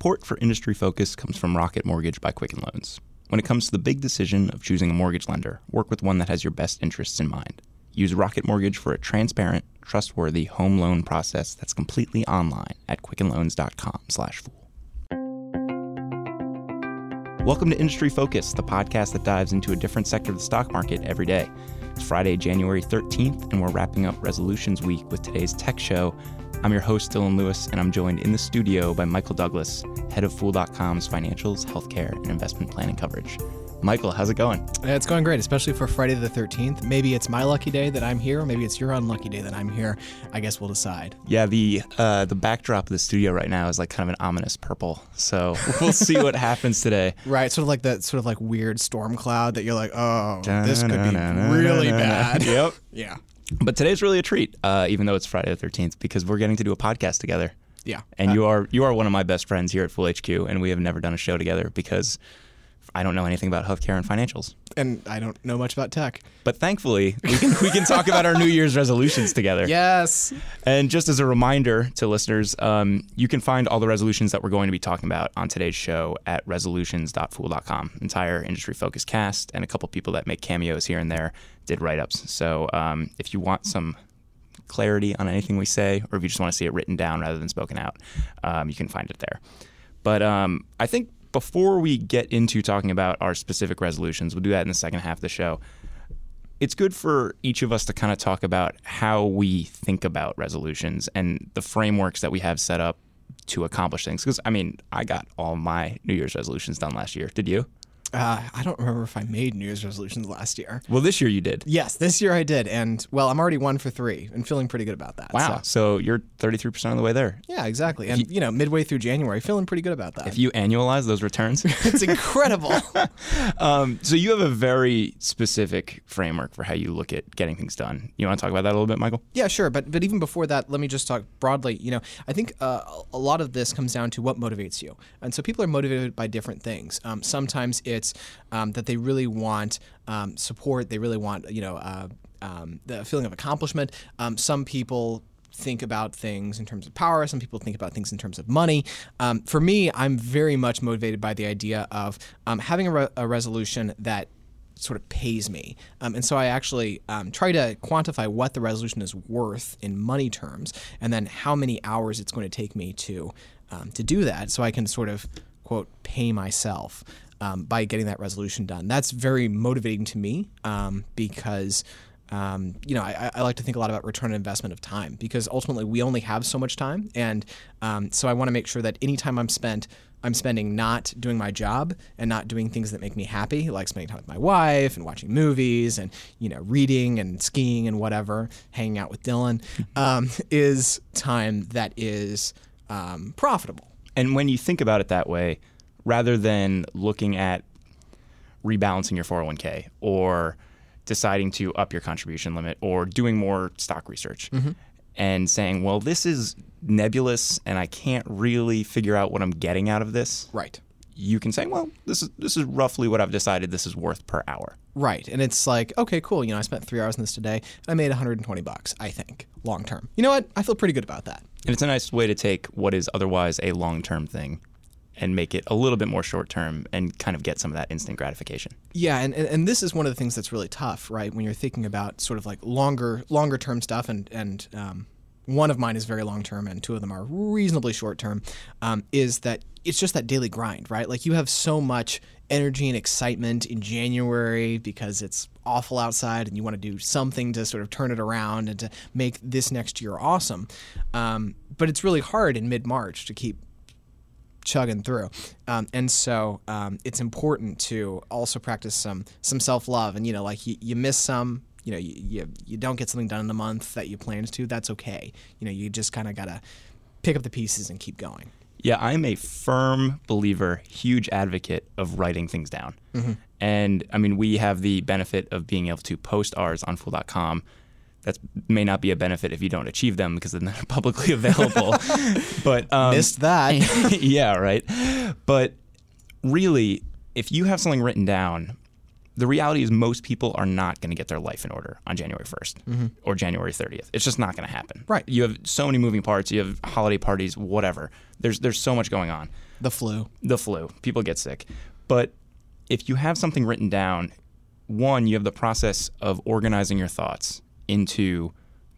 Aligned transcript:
Support 0.00 0.24
for 0.24 0.38
Industry 0.38 0.72
Focus 0.72 1.14
comes 1.14 1.36
from 1.36 1.54
Rocket 1.54 1.84
Mortgage 1.84 2.22
by 2.22 2.32
Quicken 2.32 2.60
Loans. 2.60 3.02
When 3.28 3.38
it 3.38 3.44
comes 3.44 3.66
to 3.66 3.72
the 3.72 3.78
big 3.78 4.00
decision 4.00 4.48
of 4.48 4.62
choosing 4.62 4.90
a 4.90 4.94
mortgage 4.94 5.28
lender, 5.28 5.60
work 5.70 5.90
with 5.90 6.02
one 6.02 6.16
that 6.16 6.30
has 6.30 6.42
your 6.42 6.52
best 6.52 6.82
interests 6.82 7.20
in 7.20 7.28
mind. 7.28 7.60
Use 7.92 8.14
Rocket 8.14 8.46
Mortgage 8.46 8.78
for 8.78 8.94
a 8.94 8.98
transparent, 8.98 9.62
trustworthy 9.82 10.44
home 10.46 10.78
loan 10.78 11.02
process 11.02 11.54
that's 11.54 11.74
completely 11.74 12.26
online 12.26 12.72
at 12.88 13.02
quickenloans.com/fool. 13.02 14.70
Welcome 17.44 17.68
to 17.68 17.78
Industry 17.78 18.08
Focus, 18.08 18.54
the 18.54 18.62
podcast 18.62 19.12
that 19.12 19.24
dives 19.24 19.52
into 19.52 19.72
a 19.72 19.76
different 19.76 20.08
sector 20.08 20.32
of 20.32 20.38
the 20.38 20.44
stock 20.44 20.72
market 20.72 21.02
every 21.02 21.26
day. 21.26 21.46
It's 21.90 22.02
Friday, 22.02 22.38
January 22.38 22.80
13th, 22.80 23.52
and 23.52 23.60
we're 23.60 23.68
wrapping 23.68 24.06
up 24.06 24.16
Resolutions 24.24 24.80
Week 24.80 25.04
with 25.10 25.20
today's 25.20 25.52
tech 25.52 25.78
show 25.78 26.14
I'm 26.62 26.72
your 26.72 26.82
host, 26.82 27.10
Dylan 27.12 27.38
Lewis, 27.38 27.68
and 27.68 27.80
I'm 27.80 27.90
joined 27.90 28.20
in 28.20 28.32
the 28.32 28.38
studio 28.38 28.92
by 28.92 29.06
Michael 29.06 29.34
Douglass, 29.34 29.82
head 30.10 30.24
of 30.24 30.32
Fool.com's 30.34 31.08
financials, 31.08 31.64
healthcare, 31.64 32.12
and 32.12 32.26
investment 32.26 32.70
planning 32.70 32.96
coverage. 32.96 33.38
Michael, 33.82 34.10
how's 34.10 34.28
it 34.28 34.34
going? 34.34 34.68
It's 34.82 35.06
going 35.06 35.24
great, 35.24 35.40
especially 35.40 35.72
for 35.72 35.86
Friday 35.86 36.12
the 36.12 36.28
13th. 36.28 36.82
Maybe 36.82 37.14
it's 37.14 37.30
my 37.30 37.44
lucky 37.44 37.70
day 37.70 37.88
that 37.88 38.02
I'm 38.02 38.18
here, 38.18 38.44
maybe 38.44 38.66
it's 38.66 38.78
your 38.78 38.92
unlucky 38.92 39.30
day 39.30 39.40
that 39.40 39.54
I'm 39.54 39.70
here. 39.70 39.96
I 40.34 40.40
guess 40.40 40.60
we'll 40.60 40.68
decide. 40.68 41.16
Yeah, 41.26 41.46
the 41.46 41.80
uh, 41.96 42.26
the 42.26 42.34
backdrop 42.34 42.84
of 42.84 42.90
the 42.90 42.98
studio 42.98 43.32
right 43.32 43.48
now 43.48 43.68
is 43.70 43.78
like 43.78 43.88
kind 43.88 44.10
of 44.10 44.12
an 44.12 44.16
ominous 44.20 44.58
purple. 44.58 45.02
So 45.14 45.56
we'll 45.80 45.94
see 45.94 46.22
what 46.22 46.36
happens 46.36 46.82
today. 46.82 47.14
Right, 47.24 47.50
sort 47.50 47.62
of 47.62 47.68
like 47.68 47.82
that 47.82 48.04
sort 48.04 48.18
of 48.18 48.26
like 48.26 48.38
weird 48.38 48.78
storm 48.80 49.16
cloud 49.16 49.54
that 49.54 49.62
you're 49.62 49.74
like, 49.74 49.92
oh, 49.94 50.42
this 50.44 50.82
could 50.82 50.90
be 50.90 51.16
really 51.16 51.90
bad. 51.90 52.42
Yep. 52.44 52.74
yeah. 52.92 53.16
But 53.50 53.76
today's 53.76 54.02
really 54.02 54.18
a 54.18 54.22
treat, 54.22 54.56
uh, 54.62 54.86
even 54.88 55.06
though 55.06 55.14
it's 55.14 55.26
Friday 55.26 55.54
the 55.54 55.66
13th, 55.66 55.98
because 55.98 56.24
we're 56.24 56.38
getting 56.38 56.56
to 56.56 56.64
do 56.64 56.72
a 56.72 56.76
podcast 56.76 57.18
together. 57.18 57.52
Yeah. 57.84 58.02
And 58.18 58.30
uh, 58.30 58.34
you 58.34 58.44
are 58.44 58.68
you 58.70 58.84
are 58.84 58.92
one 58.92 59.06
of 59.06 59.12
my 59.12 59.22
best 59.22 59.48
friends 59.48 59.72
here 59.72 59.84
at 59.84 59.90
Fool 59.90 60.06
HQ, 60.08 60.28
and 60.28 60.60
we 60.60 60.70
have 60.70 60.78
never 60.78 61.00
done 61.00 61.14
a 61.14 61.16
show 61.18 61.38
together 61.38 61.70
because 61.72 62.18
I 62.94 63.02
don't 63.02 63.14
know 63.14 63.24
anything 63.24 63.48
about 63.48 63.64
healthcare 63.64 63.96
and 63.96 64.06
financials. 64.06 64.54
And 64.76 65.02
I 65.08 65.20
don't 65.20 65.42
know 65.44 65.56
much 65.56 65.72
about 65.72 65.90
tech. 65.90 66.22
But 66.44 66.56
thankfully, 66.56 67.16
we 67.22 67.36
can, 67.36 67.54
we 67.62 67.70
can 67.70 67.84
talk 67.84 68.08
about 68.08 68.26
our 68.26 68.34
New 68.34 68.46
Year's 68.46 68.76
resolutions 68.76 69.32
together. 69.32 69.66
Yes. 69.68 70.32
And 70.64 70.90
just 70.90 71.08
as 71.08 71.20
a 71.20 71.26
reminder 71.26 71.90
to 71.96 72.06
listeners, 72.06 72.56
um, 72.58 73.06
you 73.14 73.28
can 73.28 73.40
find 73.40 73.68
all 73.68 73.80
the 73.80 73.86
resolutions 73.86 74.32
that 74.32 74.42
we're 74.42 74.50
going 74.50 74.68
to 74.68 74.72
be 74.72 74.78
talking 74.78 75.08
about 75.08 75.30
on 75.36 75.48
today's 75.48 75.74
show 75.74 76.16
at 76.26 76.42
resolutions.fool.com. 76.46 77.90
Entire 78.00 78.42
industry 78.42 78.74
focused 78.74 79.06
cast 79.06 79.50
and 79.54 79.62
a 79.62 79.66
couple 79.66 79.88
people 79.88 80.12
that 80.14 80.26
make 80.26 80.40
cameos 80.40 80.86
here 80.86 80.98
and 80.98 81.10
there 81.10 81.32
did 81.70 81.80
write 81.80 82.00
ups. 82.00 82.28
So 82.30 82.68
um, 82.72 83.10
if 83.18 83.32
you 83.32 83.38
want 83.38 83.64
some 83.64 83.96
clarity 84.66 85.14
on 85.16 85.28
anything 85.28 85.56
we 85.56 85.64
say, 85.64 86.02
or 86.10 86.16
if 86.16 86.22
you 86.24 86.28
just 86.28 86.40
want 86.40 86.52
to 86.52 86.56
see 86.56 86.66
it 86.66 86.72
written 86.74 86.96
down 86.96 87.20
rather 87.20 87.38
than 87.38 87.48
spoken 87.48 87.78
out, 87.78 87.96
um, 88.42 88.68
you 88.68 88.74
can 88.74 88.88
find 88.88 89.08
it 89.08 89.18
there. 89.20 89.40
But 90.02 90.20
um, 90.20 90.64
I 90.80 90.86
think 90.86 91.10
before 91.30 91.78
we 91.78 91.96
get 91.96 92.26
into 92.26 92.60
talking 92.60 92.90
about 92.90 93.16
our 93.20 93.34
specific 93.34 93.80
resolutions, 93.80 94.34
we'll 94.34 94.42
do 94.42 94.50
that 94.50 94.62
in 94.62 94.68
the 94.68 94.74
second 94.74 95.00
half 95.00 95.18
of 95.18 95.20
the 95.20 95.28
show. 95.28 95.60
It's 96.58 96.74
good 96.74 96.94
for 96.94 97.36
each 97.42 97.62
of 97.62 97.72
us 97.72 97.84
to 97.84 97.92
kind 97.92 98.12
of 98.12 98.18
talk 98.18 98.42
about 98.42 98.74
how 98.82 99.24
we 99.24 99.64
think 99.64 100.04
about 100.04 100.36
resolutions 100.36 101.08
and 101.14 101.50
the 101.54 101.62
frameworks 101.62 102.20
that 102.20 102.32
we 102.32 102.40
have 102.40 102.58
set 102.58 102.80
up 102.80 102.98
to 103.46 103.64
accomplish 103.64 104.04
things. 104.04 104.24
Because, 104.24 104.40
I 104.44 104.50
mean, 104.50 104.76
I 104.92 105.04
got 105.04 105.26
all 105.38 105.56
my 105.56 105.98
New 106.04 106.14
Year's 106.14 106.34
resolutions 106.34 106.78
done 106.78 106.94
last 106.94 107.14
year. 107.14 107.30
Did 107.32 107.48
you? 107.48 107.64
Uh, 108.12 108.42
I 108.54 108.62
don't 108.62 108.78
remember 108.78 109.02
if 109.02 109.16
I 109.16 109.22
made 109.22 109.54
New 109.54 109.64
Year's 109.64 109.84
resolutions 109.84 110.28
last 110.28 110.58
year. 110.58 110.82
Well, 110.88 111.00
this 111.00 111.20
year 111.20 111.30
you 111.30 111.40
did. 111.40 111.62
Yes, 111.66 111.96
this 111.96 112.20
year 112.20 112.32
I 112.32 112.42
did, 112.42 112.66
and 112.66 113.06
well, 113.10 113.28
I'm 113.28 113.38
already 113.38 113.56
one 113.56 113.78
for 113.78 113.90
three, 113.90 114.28
and 114.32 114.46
feeling 114.46 114.66
pretty 114.68 114.84
good 114.84 114.94
about 114.94 115.16
that. 115.18 115.32
Wow! 115.32 115.56
So, 115.58 115.62
so 115.62 115.98
you're 115.98 116.22
33 116.38 116.72
percent 116.72 116.92
of 116.92 116.98
the 116.98 117.04
way 117.04 117.12
there. 117.12 117.40
Yeah, 117.48 117.66
exactly. 117.66 118.08
And 118.08 118.20
you, 118.20 118.26
you, 118.28 118.40
know, 118.40 118.50
midway 118.50 118.82
through 118.82 118.98
January, 118.98 119.40
feeling 119.40 119.66
pretty 119.66 119.82
good 119.82 119.92
about 119.92 120.14
that. 120.16 120.26
If 120.26 120.38
you 120.38 120.50
annualize 120.52 121.06
those 121.06 121.22
returns, 121.22 121.64
it's 121.84 122.02
incredible. 122.02 122.72
um, 123.58 124.00
so 124.02 124.16
you 124.16 124.30
have 124.30 124.40
a 124.40 124.48
very 124.48 125.14
specific 125.18 126.02
framework 126.06 126.54
for 126.54 126.64
how 126.64 126.74
you 126.74 126.92
look 126.92 127.12
at 127.12 127.36
getting 127.36 127.56
things 127.56 127.76
done. 127.76 128.12
You 128.16 128.26
want 128.26 128.40
to 128.40 128.42
talk 128.42 128.50
about 128.50 128.62
that 128.62 128.70
a 128.70 128.76
little 128.76 128.86
bit, 128.86 128.98
Michael? 128.98 129.22
Yeah, 129.34 129.46
sure. 129.46 129.70
But 129.70 129.90
but 129.90 130.02
even 130.02 130.18
before 130.18 130.46
that, 130.48 130.68
let 130.68 130.80
me 130.80 130.88
just 130.88 131.06
talk 131.06 131.24
broadly. 131.38 131.76
You 131.76 131.92
know, 131.92 132.00
I 132.26 132.32
think 132.32 132.54
uh, 132.60 133.02
a 133.12 133.18
lot 133.18 133.40
of 133.40 133.52
this 133.52 133.72
comes 133.72 133.92
down 133.92 134.10
to 134.10 134.22
what 134.22 134.38
motivates 134.38 134.82
you, 134.82 134.96
and 135.22 135.32
so 135.32 135.42
people 135.42 135.62
are 135.62 135.68
motivated 135.68 136.16
by 136.16 136.26
different 136.26 136.62
things. 136.62 137.00
Um, 137.04 137.22
sometimes 137.22 137.82
it's 137.84 137.99
um, 138.52 138.72
that 138.72 138.86
they 138.86 138.96
really 138.96 139.26
want 139.26 139.78
um, 140.06 140.36
support. 140.36 140.90
They 140.90 140.98
really 140.98 141.16
want 141.16 141.50
you 141.50 141.60
know 141.60 141.76
uh, 141.76 142.08
um, 142.42 142.80
the 142.86 143.04
feeling 143.04 143.26
of 143.26 143.32
accomplishment. 143.32 143.92
Um, 144.18 144.36
some 144.36 144.64
people 144.64 145.22
think 145.52 145.82
about 145.82 146.14
things 146.14 146.58
in 146.58 146.66
terms 146.66 146.86
of 146.86 146.94
power. 146.94 147.26
Some 147.26 147.40
people 147.40 147.58
think 147.58 147.76
about 147.76 147.92
things 147.92 148.12
in 148.12 148.18
terms 148.18 148.38
of 148.38 148.48
money. 148.48 148.84
Um, 149.18 149.42
for 149.42 149.60
me, 149.60 149.90
I'm 149.94 150.16
very 150.16 150.56
much 150.56 150.82
motivated 150.82 151.20
by 151.20 151.34
the 151.34 151.46
idea 151.46 151.86
of 151.90 152.18
um, 152.46 152.58
having 152.58 152.86
a, 152.86 152.90
re- 152.90 153.08
a, 153.16 153.26
resolution 153.26 153.92
that 153.98 154.28
sort 154.76 154.98
of 154.98 155.08
pays 155.08 155.50
me. 155.50 155.76
Um, 156.00 156.14
and 156.14 156.24
so 156.24 156.36
I 156.36 156.46
actually 156.46 157.02
um, 157.08 157.30
try 157.30 157.52
to 157.52 157.76
quantify 157.82 158.28
what 158.28 158.54
the 158.54 158.60
resolution 158.60 159.02
is 159.02 159.14
worth 159.14 159.76
in 159.82 159.98
money 159.98 160.30
terms, 160.30 160.72
and 161.00 161.12
then 161.12 161.26
how 161.26 161.54
many 161.54 161.82
hours 161.84 162.20
it's 162.20 162.32
going 162.32 162.48
to 162.48 162.54
take 162.54 162.74
me 162.74 162.92
to 162.94 163.32
um, 163.70 163.92
to 163.92 164.02
do 164.02 164.24
that, 164.24 164.50
so 164.50 164.64
I 164.64 164.72
can 164.72 164.86
sort 164.86 165.08
of 165.08 165.28
quote 165.62 165.88
pay 166.02 166.32
myself 166.32 167.04
um, 167.40 167.64
by 167.64 167.84
getting 167.84 168.06
that 168.06 168.20
resolution 168.20 168.66
done. 168.66 168.88
That's 168.88 169.10
very 169.10 169.48
motivating 169.48 170.04
to 170.06 170.18
me 170.18 170.50
um, 170.64 171.04
because. 171.16 171.84
Um, 172.32 172.76
you 172.86 172.94
know, 172.94 173.02
I, 173.02 173.28
I, 173.34 173.42
like 173.42 173.56
to 173.56 173.64
think 173.64 173.76
a 173.76 173.80
lot 173.80 173.90
about 173.90 174.04
return 174.04 174.30
on 174.30 174.36
investment 174.36 174.72
of 174.72 174.80
time 174.80 175.16
because 175.18 175.48
ultimately 175.50 175.82
we 175.82 176.00
only 176.00 176.20
have 176.20 176.46
so 176.46 176.60
much 176.60 176.76
time, 176.76 177.08
and 177.16 177.44
um, 177.82 178.12
so 178.12 178.28
I 178.28 178.34
want 178.34 178.46
to 178.46 178.52
make 178.52 178.68
sure 178.68 178.82
that 178.82 178.96
any 179.02 179.16
time 179.16 179.36
I'm 179.36 179.48
spent, 179.48 179.88
I'm 180.22 180.34
spending 180.34 180.76
not 180.76 181.12
doing 181.18 181.36
my 181.36 181.50
job 181.50 181.92
and 182.18 182.28
not 182.28 182.46
doing 182.46 182.70
things 182.70 182.92
that 182.92 183.00
make 183.00 183.16
me 183.16 183.24
happy, 183.24 183.68
like 183.68 183.88
spending 183.88 184.06
time 184.06 184.18
with 184.18 184.28
my 184.28 184.38
wife 184.38 184.96
and 184.96 185.04
watching 185.04 185.34
movies 185.34 185.98
and 185.98 186.12
you 186.38 186.48
know 186.48 186.60
reading 186.60 187.18
and 187.18 187.42
skiing 187.42 187.88
and 187.88 187.98
whatever, 187.98 188.48
hanging 188.70 188.96
out 188.96 189.10
with 189.10 189.24
Dylan, 189.24 189.60
um, 189.96 190.30
is 190.52 191.00
time 191.14 191.62
that 191.72 191.92
is 191.96 192.54
um, 192.88 193.34
profitable. 193.36 193.88
And 194.14 194.36
when 194.36 194.48
you 194.48 194.58
think 194.58 194.80
about 194.80 195.00
it 195.00 195.08
that 195.08 195.28
way, 195.28 195.60
rather 196.04 196.36
than 196.36 196.86
looking 196.94 197.36
at 197.36 197.64
rebalancing 198.64 199.16
your 199.16 199.24
401k 199.24 199.88
or 200.00 200.56
deciding 201.06 201.50
to 201.50 201.74
up 201.74 201.92
your 201.92 202.00
contribution 202.00 202.54
limit 202.54 202.78
or 202.80 203.04
doing 203.04 203.36
more 203.36 203.72
stock 203.78 204.08
research 204.08 204.50
mm-hmm. 204.50 204.72
and 205.16 205.48
saying, 205.48 205.82
well, 205.82 206.00
this 206.00 206.26
is 206.26 206.54
nebulous 206.82 207.58
and 207.66 207.78
I 207.78 207.86
can't 207.86 208.26
really 208.28 208.82
figure 208.82 209.16
out 209.16 209.32
what 209.32 209.42
I'm 209.42 209.50
getting 209.50 209.88
out 209.88 210.02
of 210.02 210.12
this. 210.12 210.48
Right. 210.52 210.78
You 211.16 211.38
can 211.38 211.52
say, 211.52 211.66
well, 211.66 211.90
this 212.06 212.22
is 212.22 212.30
this 212.38 212.56
is 212.56 212.64
roughly 212.64 213.06
what 213.06 213.20
I've 213.20 213.30
decided 213.30 213.70
this 213.70 213.86
is 213.86 213.94
worth 213.94 214.26
per 214.26 214.42
hour. 214.48 214.76
Right. 214.94 215.28
And 215.28 215.42
it's 215.42 215.66
like, 215.66 215.92
okay, 215.98 216.20
cool. 216.20 216.44
You 216.44 216.52
know, 216.52 216.58
I 216.58 216.62
spent 216.62 216.84
three 216.84 217.00
hours 217.00 217.16
on 217.16 217.22
this 217.22 217.34
today. 217.34 217.56
and 217.56 217.88
I 217.88 217.94
made 217.94 218.08
120 218.08 218.62
bucks, 218.62 218.94
I 219.00 219.10
think, 219.10 219.46
long 219.62 219.84
term. 219.84 220.08
You 220.16 220.22
know 220.22 220.30
what? 220.30 220.46
I 220.56 220.62
feel 220.62 220.74
pretty 220.74 220.94
good 220.94 221.04
about 221.04 221.26
that. 221.26 221.42
And 221.66 221.74
it's 221.74 221.82
a 221.82 221.86
nice 221.86 222.10
way 222.10 222.26
to 222.26 222.34
take 222.34 222.66
what 222.68 222.94
is 222.94 223.10
otherwise 223.12 223.60
a 223.62 223.72
long 223.72 224.00
term 224.02 224.26
thing 224.26 224.60
and 225.16 225.36
make 225.36 225.54
it 225.54 225.64
a 225.66 225.74
little 225.74 225.96
bit 225.96 226.08
more 226.08 226.22
short 226.22 226.48
term 226.48 226.86
and 226.92 227.18
kind 227.18 227.36
of 227.36 227.42
get 227.42 227.58
some 227.58 227.70
of 227.70 227.76
that 227.76 227.86
instant 227.90 228.16
gratification. 228.16 228.72
Yeah, 228.92 229.18
and, 229.18 229.34
and, 229.34 229.68
this 229.68 229.82
is 229.82 229.94
one 229.94 230.06
of 230.06 230.12
the 230.12 230.16
things 230.16 230.34
that's 230.34 230.52
really 230.52 230.68
tough, 230.68 231.10
right? 231.10 231.32
When 231.34 231.44
you're 231.44 231.54
thinking 231.54 231.84
about 231.84 232.20
sort 232.20 232.38
of 232.38 232.46
like 232.46 232.58
longer 232.62 233.22
longer 233.28 233.58
term 233.58 233.82
stuff, 233.82 234.08
and 234.08 234.28
and 234.32 234.66
um, 234.74 235.06
one 235.46 235.70
of 235.70 235.78
mine 235.78 235.96
is 235.96 236.04
very 236.04 236.22
long 236.22 236.42
term, 236.42 236.66
and 236.66 236.82
two 236.82 236.94
of 236.94 237.00
them 237.00 237.12
are 237.12 237.24
reasonably 237.24 237.92
short 237.92 238.18
term. 238.18 238.42
Um, 238.82 239.04
is 239.12 239.40
that 239.40 239.64
it's 239.84 239.98
just 239.98 240.14
that 240.14 240.26
daily 240.26 240.48
grind, 240.48 240.90
right? 240.90 241.08
Like 241.08 241.26
you 241.26 241.32
have 241.34 241.48
so 241.48 241.80
much 241.80 242.20
energy 242.50 242.88
and 242.88 242.96
excitement 242.96 243.64
in 243.64 243.80
January 243.80 244.76
because 244.78 245.22
it's 245.22 245.48
awful 245.64 245.98
outside 245.98 246.48
and 246.48 246.56
you 246.56 246.62
want 246.62 246.74
to 246.74 246.80
do 246.80 246.98
something 246.98 247.52
to 247.52 247.64
sort 247.64 247.82
of 247.82 247.88
turn 247.90 248.10
it 248.10 248.18
around 248.18 248.68
and 248.68 248.78
to 248.80 248.90
make 249.14 249.38
this 249.42 249.70
next 249.70 250.00
year 250.00 250.18
awesome. 250.18 250.66
Um, 251.14 251.54
but 251.78 251.88
it's 251.88 252.02
really 252.02 252.20
hard 252.20 252.56
in 252.56 252.68
mid 252.68 252.86
March 252.86 253.26
to 253.26 253.34
keep 253.34 253.56
chugging 254.70 255.02
through. 255.02 255.30
Um, 255.66 255.86
and 255.92 256.10
so 256.10 256.60
um, 256.68 256.98
it's 257.04 257.20
important 257.20 257.78
to 257.80 258.22
also 258.30 258.58
practice 258.58 258.94
some 258.94 259.24
some 259.42 259.60
self 259.60 259.88
love. 259.88 260.16
And 260.16 260.26
you 260.26 260.32
know, 260.32 260.42
like 260.42 260.66
you, 260.66 260.76
you 260.80 260.96
miss 260.96 261.16
some, 261.16 261.62
you 261.84 261.92
know, 261.92 261.98
you, 261.98 262.14
you, 262.16 262.48
you 262.66 262.76
don't 262.76 262.96
get 262.96 263.10
something 263.10 263.28
done 263.28 263.40
in 263.40 263.48
the 263.48 263.54
month 263.54 263.94
that 263.94 264.08
you 264.08 264.16
planned 264.16 264.52
to. 264.52 264.66
That's 264.66 264.90
okay. 264.90 265.32
You 265.58 265.64
know, 265.64 265.72
you 265.72 265.90
just 265.90 266.12
kind 266.12 266.28
of 266.28 266.36
gotta 266.36 266.60
pick 267.22 267.36
up 267.36 267.42
the 267.42 267.50
pieces 267.50 267.90
and 267.90 267.98
keep 267.98 268.16
going. 268.16 268.50
Yeah, 268.82 268.96
I'm 268.98 269.26
a 269.26 269.34
firm 269.34 270.20
believer, 270.26 270.80
huge 270.88 271.28
advocate 271.30 271.86
of 271.98 272.18
writing 272.18 272.48
things 272.48 272.70
down. 272.70 272.94
Mm-hmm. 273.12 273.32
And 273.60 274.04
I 274.10 274.16
mean, 274.16 274.38
we 274.38 274.56
have 274.56 274.80
the 274.80 275.02
benefit 275.02 275.48
of 275.50 275.66
being 275.66 275.88
able 275.88 275.98
to 275.98 276.16
post 276.16 276.54
ours 276.56 276.82
on 276.84 276.96
Fool.com 276.96 277.62
that 278.22 278.38
may 278.68 278.84
not 278.84 279.00
be 279.00 279.10
a 279.10 279.16
benefit 279.16 279.52
if 279.52 279.62
you 279.62 279.68
don't 279.68 279.88
achieve 279.88 280.16
them 280.16 280.34
because 280.34 280.52
they're 280.52 280.60
not 280.60 280.88
publicly 280.88 281.32
available. 281.32 281.94
but 282.64 282.92
um, 282.92 283.14
missed 283.14 283.40
that. 283.40 283.70
yeah, 284.20 284.56
right. 284.56 284.84
But 285.46 285.74
really, 286.42 287.02
if 287.34 287.50
you 287.52 287.64
have 287.64 287.80
something 287.80 288.02
written 288.02 288.24
down, 288.24 288.76
the 289.36 289.46
reality 289.46 289.82
is 289.82 289.90
most 289.90 290.22
people 290.22 290.54
are 290.56 290.66
not 290.66 291.00
going 291.00 291.10
to 291.10 291.16
get 291.16 291.28
their 291.28 291.40
life 291.40 291.64
in 291.64 291.70
order 291.70 291.98
on 292.06 292.16
January 292.16 292.44
1st 292.44 292.74
mm-hmm. 292.84 293.06
or 293.22 293.34
January 293.34 293.72
30th. 293.72 294.10
It's 294.12 294.24
just 294.24 294.38
not 294.38 294.54
going 294.54 294.66
to 294.66 294.72
happen. 294.72 295.04
Right. 295.08 295.24
You 295.26 295.42
have 295.42 295.56
so 295.64 295.86
many 295.86 295.98
moving 295.98 296.20
parts. 296.20 296.50
You 296.50 296.58
have 296.58 296.80
holiday 296.84 297.16
parties, 297.16 297.56
whatever. 297.56 298.10
There's 298.38 298.60
there's 298.60 298.78
so 298.78 298.94
much 298.94 299.10
going 299.10 299.30
on. 299.30 299.48
The 299.80 299.90
flu. 299.90 300.28
the 300.42 300.58
flu. 300.58 300.90
People 301.00 301.22
get 301.22 301.38
sick. 301.38 301.64
But 302.06 302.34
if 302.90 303.08
you 303.08 303.14
have 303.14 303.38
something 303.38 303.64
written 303.64 303.88
down, 303.88 304.32
one, 304.88 305.26
you 305.26 305.36
have 305.36 305.44
the 305.44 305.52
process 305.52 306.10
of 306.20 306.40
organizing 306.44 306.98
your 306.98 307.08
thoughts 307.08 307.62
into 307.90 308.52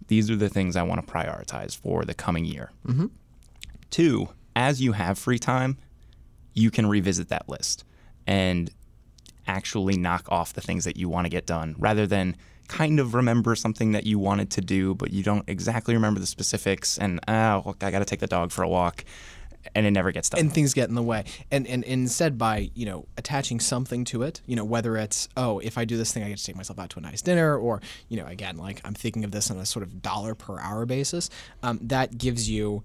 these 0.08 0.30
are 0.30 0.36
the 0.36 0.48
things 0.48 0.76
I 0.76 0.82
want 0.82 1.04
to 1.06 1.12
prioritize 1.12 1.76
for 1.76 2.04
the 2.04 2.14
coming 2.14 2.44
year. 2.44 2.70
Mm-hmm. 2.86 3.06
Two, 3.90 4.28
as 4.54 4.82
you 4.82 4.92
have 4.92 5.18
free 5.18 5.38
time, 5.38 5.78
you 6.54 6.70
can 6.70 6.86
revisit 6.86 7.28
that 7.28 7.48
list 7.48 7.84
and 8.26 8.70
actually 9.46 9.96
knock 9.96 10.26
off 10.28 10.52
the 10.52 10.60
things 10.60 10.84
that 10.84 10.96
you 10.96 11.08
want 11.08 11.24
to 11.24 11.30
get 11.30 11.46
done 11.46 11.74
rather 11.78 12.06
than 12.06 12.36
kind 12.68 13.00
of 13.00 13.14
remember 13.14 13.54
something 13.54 13.92
that 13.92 14.06
you 14.06 14.18
wanted 14.18 14.50
to 14.50 14.60
do, 14.60 14.94
but 14.94 15.12
you 15.12 15.22
don't 15.22 15.48
exactly 15.48 15.94
remember 15.94 16.20
the 16.20 16.26
specifics. 16.26 16.98
And, 16.98 17.20
oh, 17.28 17.62
look, 17.66 17.82
I 17.82 17.90
got 17.90 17.98
to 17.98 18.04
take 18.04 18.20
the 18.20 18.26
dog 18.26 18.50
for 18.50 18.62
a 18.62 18.68
walk. 18.68 19.04
And 19.74 19.86
it 19.86 19.90
never 19.90 20.12
gets 20.12 20.28
done. 20.30 20.40
and 20.40 20.52
things 20.52 20.74
get 20.74 20.88
in 20.88 20.94
the 20.94 21.02
way. 21.02 21.24
And, 21.50 21.66
and 21.66 21.84
and 21.84 22.02
instead 22.02 22.38
by 22.38 22.70
you 22.74 22.86
know 22.86 23.06
attaching 23.16 23.60
something 23.60 24.04
to 24.06 24.22
it 24.22 24.40
you 24.46 24.56
know 24.56 24.64
whether 24.64 24.96
it's 24.96 25.28
oh 25.36 25.58
if 25.60 25.78
i 25.78 25.84
do 25.84 25.96
this 25.96 26.12
thing 26.12 26.22
i 26.22 26.28
get 26.28 26.38
to 26.38 26.44
take 26.44 26.56
myself 26.56 26.78
out 26.78 26.90
to 26.90 26.98
a 26.98 27.02
nice 27.02 27.22
dinner 27.22 27.56
or 27.56 27.80
you 28.08 28.16
know 28.16 28.26
again 28.26 28.56
like 28.56 28.80
i'm 28.84 28.94
thinking 28.94 29.24
of 29.24 29.30
this 29.30 29.50
on 29.50 29.58
a 29.58 29.66
sort 29.66 29.82
of 29.82 30.02
dollar 30.02 30.34
per 30.34 30.58
hour 30.60 30.86
basis 30.86 31.30
um, 31.62 31.78
that 31.82 32.18
gives 32.18 32.48
you 32.48 32.82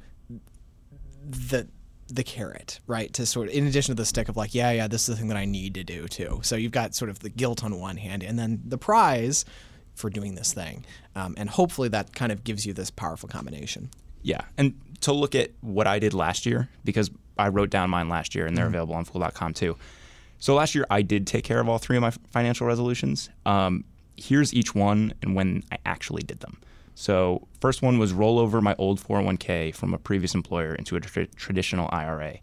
the 1.29 1.67
the 2.07 2.23
carrot 2.23 2.79
right? 2.87 3.11
To 3.13 3.25
sort 3.25 3.49
of 3.49 3.53
in 3.53 3.67
addition 3.67 3.95
to 3.95 4.01
the 4.01 4.05
stick 4.05 4.29
of 4.29 4.37
like 4.37 4.55
yeah 4.55 4.71
yeah 4.71 4.87
this 4.87 5.01
is 5.01 5.07
the 5.07 5.15
thing 5.15 5.27
that 5.27 5.37
i 5.37 5.45
need 5.45 5.73
to 5.73 5.83
do 5.83 6.07
too. 6.07 6.39
So 6.41 6.55
you've 6.55 6.71
got 6.71 6.95
sort 6.95 7.09
of 7.09 7.19
the 7.19 7.29
guilt 7.29 7.63
on 7.63 7.79
one 7.79 7.97
hand 7.97 8.23
and 8.23 8.39
then 8.39 8.61
the 8.65 8.77
prize 8.77 9.43
for 9.93 10.09
doing 10.09 10.35
this 10.35 10.53
thing 10.53 10.85
um, 11.15 11.33
and 11.37 11.49
hopefully 11.49 11.89
that 11.89 12.13
kind 12.15 12.31
of 12.31 12.43
gives 12.43 12.65
you 12.65 12.73
this 12.73 12.89
powerful 12.91 13.27
combination 13.27 13.89
Yeah, 14.27 14.41
and 14.57 14.73
to 15.01 15.13
look 15.13 15.35
at 15.35 15.51
what 15.61 15.87
I 15.87 15.99
did 15.99 16.13
last 16.13 16.45
year 16.45 16.67
because 16.83 17.09
I 17.37 17.47
wrote 17.47 17.69
down 17.69 17.89
mine 17.89 18.09
last 18.09 18.35
year 18.35 18.45
and 18.45 18.57
they're 18.57 18.67
available 18.67 18.93
on 18.93 19.05
Fool.com 19.05 19.53
too. 19.53 19.77
So 20.37 20.53
last 20.53 20.75
year 20.75 20.85
I 20.89 21.01
did 21.01 21.25
take 21.25 21.45
care 21.45 21.61
of 21.61 21.69
all 21.69 21.77
three 21.77 21.95
of 21.95 22.01
my 22.01 22.11
financial 22.11 22.67
resolutions. 22.67 23.29
Um, 23.45 23.85
here's 24.17 24.53
each 24.53 24.75
one 24.75 25.13
and 25.21 25.33
when 25.33 25.63
I 25.71 25.77
actually 25.85 26.23
did 26.23 26.41
them. 26.41 26.57
So 26.93 27.47
first 27.61 27.81
one 27.81 27.99
was 27.99 28.11
roll 28.11 28.37
over 28.37 28.59
my 28.59 28.75
old 28.77 28.99
401k 28.99 29.73
from 29.73 29.93
a 29.93 29.97
previous 29.97 30.35
employer 30.35 30.75
into 30.75 30.97
a 30.97 30.99
tra- 30.99 31.27
traditional 31.27 31.87
IRA. 31.93 32.39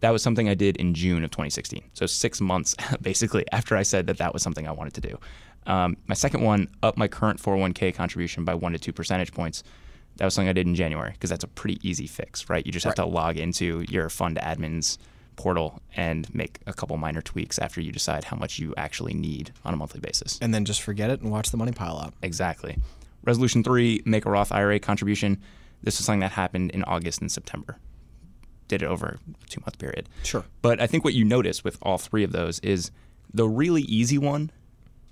That 0.00 0.10
was 0.10 0.24
something 0.24 0.48
I 0.48 0.54
did 0.54 0.76
in 0.78 0.92
June 0.92 1.22
of 1.22 1.30
2016. 1.30 1.84
So 1.92 2.06
six 2.06 2.40
months 2.40 2.74
basically 3.00 3.44
after 3.52 3.76
I 3.76 3.84
said 3.84 4.08
that 4.08 4.18
that 4.18 4.32
was 4.32 4.42
something 4.42 4.66
I 4.66 4.72
wanted 4.72 4.94
to 4.94 5.00
do. 5.02 5.20
Um, 5.66 5.96
my 6.08 6.16
second 6.16 6.42
one, 6.42 6.66
up 6.82 6.96
my 6.96 7.06
current 7.06 7.40
401k 7.40 7.94
contribution 7.94 8.44
by 8.44 8.54
one 8.54 8.72
to 8.72 8.78
two 8.80 8.92
percentage 8.92 9.32
points. 9.32 9.62
That 10.16 10.24
was 10.26 10.34
something 10.34 10.48
I 10.48 10.52
did 10.52 10.66
in 10.66 10.74
January 10.74 11.12
because 11.12 11.30
that's 11.30 11.44
a 11.44 11.48
pretty 11.48 11.78
easy 11.88 12.06
fix, 12.06 12.48
right? 12.48 12.64
You 12.64 12.72
just 12.72 12.84
have 12.84 12.94
to 12.96 13.06
log 13.06 13.38
into 13.38 13.84
your 13.88 14.08
fund 14.08 14.36
admin's 14.36 14.98
portal 15.36 15.80
and 15.96 16.32
make 16.34 16.60
a 16.66 16.72
couple 16.74 16.96
minor 16.98 17.22
tweaks 17.22 17.58
after 17.58 17.80
you 17.80 17.90
decide 17.90 18.24
how 18.24 18.36
much 18.36 18.58
you 18.58 18.74
actually 18.76 19.14
need 19.14 19.50
on 19.64 19.72
a 19.72 19.76
monthly 19.76 20.00
basis. 20.00 20.38
and 20.42 20.52
then 20.52 20.64
just 20.64 20.82
forget 20.82 21.08
it 21.10 21.20
and 21.22 21.30
watch 21.30 21.50
the 21.50 21.56
money 21.56 21.72
pile 21.72 21.96
up 21.96 22.14
Exactly. 22.22 22.76
Resolution 23.24 23.62
three, 23.64 24.02
make 24.04 24.26
a 24.26 24.30
Roth 24.30 24.52
IRA 24.52 24.78
contribution. 24.78 25.40
This 25.82 25.98
is 25.98 26.04
something 26.06 26.20
that 26.20 26.32
happened 26.32 26.70
in 26.72 26.84
August 26.84 27.20
and 27.20 27.32
September. 27.32 27.78
Did 28.68 28.82
it 28.82 28.86
over 28.86 29.18
a 29.42 29.46
two 29.48 29.60
month 29.60 29.78
period. 29.78 30.08
Sure. 30.22 30.44
But 30.60 30.80
I 30.80 30.86
think 30.86 31.04
what 31.04 31.14
you 31.14 31.24
notice 31.24 31.64
with 31.64 31.78
all 31.82 31.98
three 31.98 32.24
of 32.24 32.32
those 32.32 32.58
is 32.60 32.90
the 33.32 33.48
really 33.48 33.82
easy 33.82 34.18
one 34.18 34.50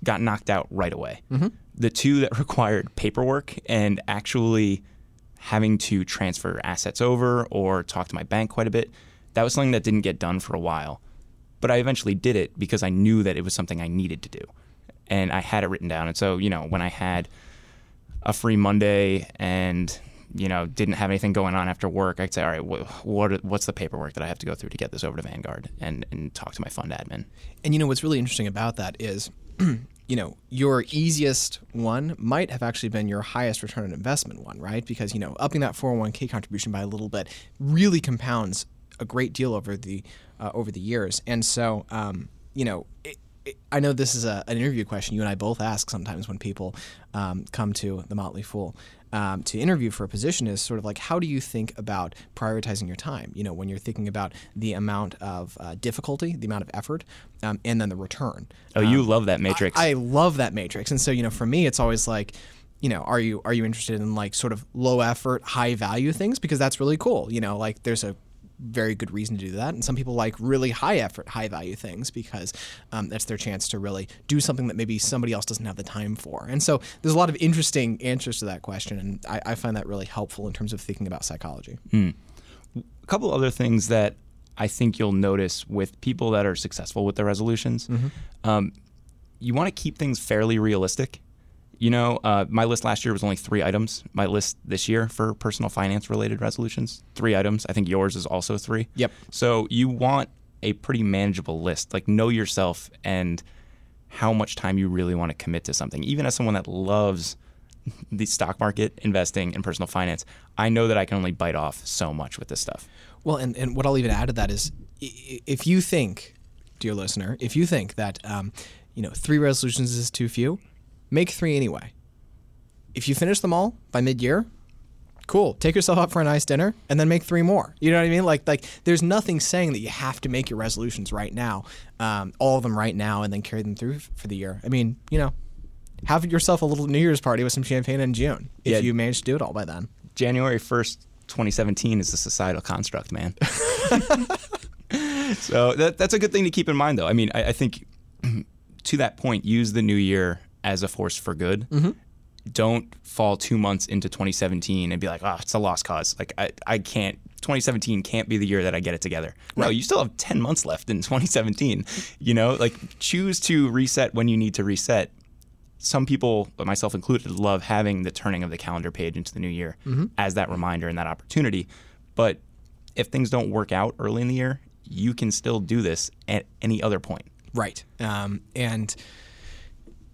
got 0.03 0.21
knocked 0.21 0.49
out 0.49 0.67
right 0.69 0.93
away. 0.93 1.21
Mm-hmm. 1.31 1.47
The 1.75 1.89
two 1.89 2.19
that 2.21 2.37
required 2.39 2.95
paperwork 2.95 3.55
and 3.67 3.99
actually 4.07 4.83
having 5.41 5.77
to 5.77 6.05
transfer 6.05 6.61
assets 6.63 7.01
over 7.01 7.45
or 7.49 7.81
talk 7.81 8.07
to 8.07 8.15
my 8.15 8.23
bank 8.23 8.51
quite 8.51 8.67
a 8.67 8.71
bit, 8.71 8.91
that 9.33 9.43
was 9.43 9.53
something 9.53 9.71
that 9.71 9.83
didn't 9.83 10.01
get 10.01 10.19
done 10.19 10.39
for 10.39 10.55
a 10.55 10.59
while. 10.59 11.01
But 11.61 11.71
I 11.71 11.77
eventually 11.77 12.15
did 12.15 12.35
it 12.35 12.57
because 12.57 12.83
I 12.83 12.89
knew 12.89 13.23
that 13.23 13.37
it 13.37 13.43
was 13.43 13.53
something 13.53 13.81
I 13.81 13.87
needed 13.87 14.21
to 14.23 14.29
do. 14.29 14.39
And 15.07 15.31
I 15.31 15.39
had 15.39 15.63
it 15.63 15.67
written 15.67 15.87
down. 15.87 16.07
And 16.07 16.15
so, 16.15 16.37
you 16.37 16.49
know, 16.49 16.61
when 16.61 16.81
I 16.81 16.89
had 16.89 17.27
a 18.23 18.33
free 18.33 18.55
Monday 18.55 19.27
and 19.37 19.99
you 20.33 20.47
know 20.47 20.65
didn't 20.65 20.93
have 20.93 21.09
anything 21.09 21.33
going 21.33 21.55
on 21.55 21.67
after 21.67 21.89
work, 21.89 22.19
I'd 22.19 22.33
say, 22.33 22.43
all 22.43 22.49
right, 22.49 22.61
wh- 22.61 23.05
what 23.05 23.43
what's 23.43 23.65
the 23.65 23.73
paperwork 23.73 24.13
that 24.13 24.23
I 24.23 24.27
have 24.27 24.39
to 24.39 24.45
go 24.45 24.55
through 24.55 24.69
to 24.69 24.77
get 24.77 24.91
this 24.91 25.03
over 25.03 25.17
to 25.17 25.23
Vanguard 25.23 25.69
and 25.79 26.05
and 26.11 26.33
talk 26.33 26.53
to 26.53 26.61
my 26.61 26.69
fund 26.69 26.91
admin. 26.91 27.25
And 27.63 27.73
you 27.73 27.79
know 27.79 27.87
what's 27.87 28.03
really 28.03 28.19
interesting 28.19 28.47
about 28.47 28.75
that 28.77 28.95
is, 28.99 29.31
you 30.11 30.17
know, 30.17 30.35
your 30.49 30.83
easiest 30.91 31.59
one 31.71 32.15
might 32.17 32.51
have 32.51 32.61
actually 32.61 32.89
been 32.89 33.07
your 33.07 33.21
highest 33.21 33.63
return 33.63 33.85
on 33.85 33.93
investment 33.93 34.43
one, 34.43 34.59
right? 34.59 34.85
Because 34.85 35.13
you 35.13 35.21
know, 35.21 35.37
upping 35.39 35.61
that 35.61 35.71
401k 35.73 36.29
contribution 36.29 36.69
by 36.69 36.81
a 36.81 36.85
little 36.85 37.07
bit 37.07 37.29
really 37.61 38.01
compounds 38.01 38.65
a 38.99 39.05
great 39.05 39.31
deal 39.31 39.53
over 39.55 39.77
the 39.77 40.03
uh, 40.37 40.51
over 40.53 40.69
the 40.69 40.81
years. 40.81 41.21
And 41.25 41.45
so, 41.45 41.85
um, 41.89 42.27
you 42.53 42.65
know. 42.65 42.85
It, 43.05 43.17
it- 43.45 43.57
I 43.71 43.79
know 43.79 43.91
this 43.91 44.13
is 44.13 44.23
a, 44.23 44.43
an 44.47 44.57
interview 44.57 44.85
question 44.85 45.15
you 45.15 45.21
and 45.21 45.29
I 45.29 45.33
both 45.33 45.61
ask 45.61 45.89
sometimes 45.89 46.27
when 46.27 46.37
people 46.37 46.75
um, 47.15 47.45
come 47.51 47.73
to 47.73 48.03
the 48.07 48.13
Motley 48.13 48.43
Fool 48.43 48.75
um, 49.13 49.43
to 49.43 49.59
interview 49.59 49.91
for 49.91 50.03
a 50.03 50.07
position 50.07 50.47
is 50.47 50.61
sort 50.61 50.77
of 50.77 50.85
like 50.85 50.97
how 50.97 51.19
do 51.19 51.27
you 51.27 51.41
think 51.41 51.73
about 51.77 52.15
prioritizing 52.35 52.87
your 52.87 52.95
time? 52.95 53.31
You 53.35 53.43
know, 53.43 53.53
when 53.53 53.69
you're 53.69 53.79
thinking 53.79 54.07
about 54.07 54.33
the 54.55 54.73
amount 54.73 55.15
of 55.15 55.57
uh, 55.59 55.75
difficulty, 55.79 56.35
the 56.35 56.47
amount 56.47 56.63
of 56.63 56.69
effort, 56.73 57.03
um, 57.43 57.59
and 57.65 57.79
then 57.81 57.89
the 57.89 57.95
return. 57.95 58.47
Oh, 58.75 58.81
you 58.81 59.01
love 59.01 59.25
that 59.25 59.39
matrix. 59.39 59.77
I 59.77 59.93
love 59.93 60.37
that 60.37 60.53
matrix, 60.53 60.91
and 60.91 60.99
so 60.99 61.11
you 61.11 61.23
know, 61.23 61.29
for 61.29 61.45
me, 61.45 61.65
it's 61.65 61.79
always 61.79 62.07
like, 62.07 62.33
you 62.79 62.89
know, 62.89 63.01
are 63.01 63.19
you 63.19 63.41
are 63.45 63.53
you 63.53 63.65
interested 63.65 63.99
in 63.99 64.15
like 64.15 64.33
sort 64.33 64.53
of 64.53 64.65
low 64.73 65.01
effort, 65.01 65.43
high 65.43 65.75
value 65.75 66.11
things 66.11 66.39
because 66.39 66.59
that's 66.59 66.79
really 66.79 66.97
cool. 66.97 67.31
You 67.31 67.41
know, 67.41 67.57
like 67.57 67.83
there's 67.83 68.03
a 68.03 68.15
very 68.61 68.95
good 68.95 69.11
reason 69.11 69.37
to 69.37 69.45
do 69.45 69.51
that, 69.53 69.73
and 69.73 69.83
some 69.83 69.95
people 69.95 70.13
like 70.13 70.35
really 70.39 70.69
high 70.69 70.97
effort, 70.97 71.27
high 71.27 71.47
value 71.47 71.75
things 71.75 72.11
because 72.11 72.53
um, 72.91 73.09
that's 73.09 73.25
their 73.25 73.37
chance 73.37 73.67
to 73.69 73.79
really 73.79 74.07
do 74.27 74.39
something 74.39 74.67
that 74.67 74.75
maybe 74.75 74.99
somebody 74.99 75.33
else 75.33 75.45
doesn't 75.45 75.65
have 75.65 75.75
the 75.75 75.83
time 75.83 76.15
for. 76.15 76.45
And 76.49 76.61
so 76.61 76.81
there's 77.01 77.15
a 77.15 77.17
lot 77.17 77.29
of 77.29 77.35
interesting 77.37 78.01
answers 78.01 78.39
to 78.39 78.45
that 78.45 78.61
question, 78.61 78.99
and 78.99 79.25
I, 79.27 79.41
I 79.47 79.55
find 79.55 79.75
that 79.77 79.87
really 79.87 80.05
helpful 80.05 80.47
in 80.47 80.53
terms 80.53 80.73
of 80.73 80.81
thinking 80.81 81.07
about 81.07 81.25
psychology. 81.25 81.77
a 82.75 83.07
couple 83.07 83.33
other 83.33 83.49
things 83.49 83.87
that 83.89 84.15
I 84.57 84.67
think 84.67 84.99
you'll 84.99 85.11
notice 85.11 85.67
with 85.67 85.99
people 86.01 86.31
that 86.31 86.45
are 86.45 86.55
successful 86.55 87.05
with 87.05 87.15
their 87.15 87.25
resolutions. 87.25 87.87
Um, 88.43 88.73
you 89.39 89.53
want 89.53 89.75
to 89.75 89.81
keep 89.81 89.97
things 89.97 90.19
fairly 90.19 90.59
realistic. 90.59 91.19
You 91.81 91.89
know, 91.89 92.19
uh, 92.23 92.45
my 92.47 92.65
list 92.65 92.85
last 92.85 93.03
year 93.03 93.11
was 93.11 93.23
only 93.23 93.35
three 93.35 93.63
items. 93.63 94.03
My 94.13 94.27
list 94.27 94.55
this 94.63 94.87
year 94.87 95.07
for 95.09 95.33
personal 95.33 95.67
finance 95.67 96.11
related 96.11 96.39
resolutions, 96.39 97.03
three 97.15 97.35
items. 97.35 97.65
I 97.67 97.73
think 97.73 97.89
yours 97.89 98.15
is 98.15 98.27
also 98.27 98.59
three. 98.59 98.87
Yep. 98.93 99.11
So 99.31 99.65
you 99.71 99.89
want 99.89 100.29
a 100.61 100.73
pretty 100.73 101.01
manageable 101.01 101.63
list. 101.63 101.91
Like 101.91 102.07
know 102.07 102.29
yourself 102.29 102.91
and 103.03 103.41
how 104.09 104.31
much 104.31 104.55
time 104.55 104.77
you 104.77 104.89
really 104.89 105.15
want 105.15 105.31
to 105.31 105.43
commit 105.43 105.63
to 105.63 105.73
something. 105.73 106.03
Even 106.03 106.27
as 106.27 106.35
someone 106.35 106.53
that 106.53 106.67
loves 106.67 107.35
the 108.11 108.27
stock 108.27 108.59
market, 108.59 108.99
investing, 109.01 109.55
and 109.55 109.63
personal 109.63 109.87
finance, 109.87 110.23
I 110.59 110.69
know 110.69 110.87
that 110.87 110.99
I 110.99 111.05
can 111.05 111.17
only 111.17 111.31
bite 111.31 111.55
off 111.55 111.83
so 111.83 112.13
much 112.13 112.37
with 112.37 112.49
this 112.49 112.59
stuff. 112.59 112.87
Well, 113.23 113.37
and, 113.37 113.57
and 113.57 113.75
what 113.75 113.87
I'll 113.87 113.97
even 113.97 114.11
add 114.11 114.27
to 114.27 114.33
that 114.33 114.51
is 114.51 114.71
if 114.99 115.65
you 115.65 115.81
think, 115.81 116.35
dear 116.77 116.93
listener, 116.93 117.37
if 117.39 117.55
you 117.55 117.65
think 117.65 117.95
that, 117.95 118.19
um, 118.23 118.53
you 118.93 119.01
know, 119.01 119.09
three 119.09 119.39
resolutions 119.39 119.97
is 119.97 120.11
too 120.11 120.29
few, 120.29 120.59
make 121.11 121.29
three 121.29 121.55
anyway. 121.55 121.91
If 122.95 123.07
you 123.07 123.15
finish 123.15 123.39
them 123.39 123.53
all 123.53 123.77
by 123.91 124.01
mid 124.01 124.21
year, 124.21 124.45
cool. 125.27 125.53
Take 125.53 125.75
yourself 125.75 125.97
out 125.99 126.11
for 126.11 126.19
a 126.21 126.25
nice 126.25 126.43
dinner 126.43 126.73
and 126.89 126.99
then 126.99 127.07
make 127.07 127.23
three 127.23 127.41
more. 127.41 127.73
You 127.79 127.91
know 127.91 127.99
what 127.99 128.05
I 128.05 128.09
mean? 128.09 128.25
Like, 128.25 128.45
like 128.47 128.63
there's 128.83 129.01
nothing 129.03 129.39
saying 129.39 129.71
that 129.73 129.79
you 129.79 129.87
have 129.89 130.19
to 130.21 130.29
make 130.29 130.49
your 130.49 130.57
resolutions 130.59 131.13
right 131.13 131.33
now, 131.33 131.63
um, 131.99 132.33
all 132.39 132.57
of 132.57 132.63
them 132.63 132.77
right 132.77 132.95
now, 132.95 133.21
and 133.23 133.31
then 133.31 133.41
carry 133.41 133.61
them 133.61 133.75
through 133.75 133.99
for 134.15 134.27
the 134.27 134.35
year. 134.35 134.59
I 134.65 134.67
mean, 134.69 134.97
you 135.09 135.19
know, 135.19 135.33
have 136.05 136.25
yourself 136.25 136.63
a 136.63 136.65
little 136.65 136.87
New 136.87 136.97
Year's 136.99 137.21
party 137.21 137.43
with 137.43 137.53
some 137.53 137.63
champagne 137.63 137.99
in 138.01 138.13
June 138.13 138.49
if 138.65 138.71
Yeah. 138.73 138.79
you 138.79 138.93
manage 138.93 139.19
to 139.19 139.23
do 139.23 139.35
it 139.35 139.41
all 139.41 139.53
by 139.53 139.63
then. 139.65 139.87
January 140.15 140.57
1st, 140.59 140.97
2017 141.27 141.99
is 142.01 142.11
a 142.11 142.17
societal 142.17 142.61
construct, 142.61 143.11
man. 143.13 143.35
so 145.35 145.73
that, 145.75 145.95
that's 145.97 146.13
a 146.13 146.19
good 146.19 146.31
thing 146.31 146.43
to 146.43 146.49
keep 146.49 146.67
in 146.67 146.75
mind, 146.75 146.97
though. 146.99 147.07
I 147.07 147.13
mean, 147.13 147.29
I, 147.33 147.45
I 147.45 147.51
think 147.53 147.85
to 148.83 148.97
that 148.97 149.17
point, 149.17 149.45
use 149.45 149.73
the 149.73 149.81
new 149.81 149.95
year 149.95 150.39
as 150.63 150.83
a 150.83 150.87
force 150.87 151.17
for 151.17 151.33
good. 151.33 151.67
Mm-hmm. 151.69 151.91
Don't 152.51 152.93
fall 153.03 153.37
two 153.37 153.57
months 153.57 153.85
into 153.85 154.09
2017 154.09 154.91
and 154.91 154.99
be 154.99 155.07
like, 155.07 155.21
oh, 155.23 155.37
it's 155.39 155.53
a 155.53 155.59
lost 155.59 155.85
cause. 155.85 156.15
Like, 156.17 156.33
I, 156.37 156.51
I 156.65 156.79
can't, 156.79 157.19
2017 157.41 158.01
can't 158.03 158.27
be 158.27 158.37
the 158.37 158.47
year 158.47 158.63
that 158.63 158.73
I 158.73 158.79
get 158.79 158.93
it 158.93 159.01
together. 159.01 159.35
No, 159.55 159.69
you 159.69 159.83
still 159.83 159.99
have 159.99 160.15
10 160.17 160.41
months 160.41 160.65
left 160.65 160.89
in 160.89 160.97
2017. 160.97 161.85
You 162.19 162.33
know, 162.33 162.55
like, 162.55 162.73
choose 162.99 163.39
to 163.41 163.69
reset 163.69 164.13
when 164.15 164.27
you 164.27 164.37
need 164.37 164.55
to 164.55 164.63
reset 164.63 165.11
some 165.81 166.05
people, 166.05 166.47
myself 166.57 166.93
included, 166.93 167.31
love 167.31 167.63
having 167.63 168.03
the 168.03 168.11
turning 168.11 168.43
of 168.43 168.51
the 168.51 168.57
calendar 168.57 168.91
page 168.91 169.17
into 169.17 169.33
the 169.33 169.39
new 169.39 169.47
year 169.47 169.77
mm-hmm. 169.85 170.05
as 170.17 170.35
that 170.35 170.49
reminder 170.49 170.87
and 170.87 170.97
that 170.97 171.07
opportunity. 171.07 171.67
But 172.15 172.37
if 172.95 173.07
things 173.07 173.29
don't 173.29 173.49
work 173.49 173.71
out 173.71 173.95
early 173.97 174.21
in 174.21 174.27
the 174.27 174.35
year, 174.35 174.61
you 174.83 175.13
can 175.13 175.31
still 175.31 175.59
do 175.59 175.81
this 175.81 176.11
at 176.27 176.45
any 176.61 176.83
other 176.83 176.99
point. 176.99 177.23
Right. 177.53 177.83
Um, 177.99 178.41
and 178.55 178.95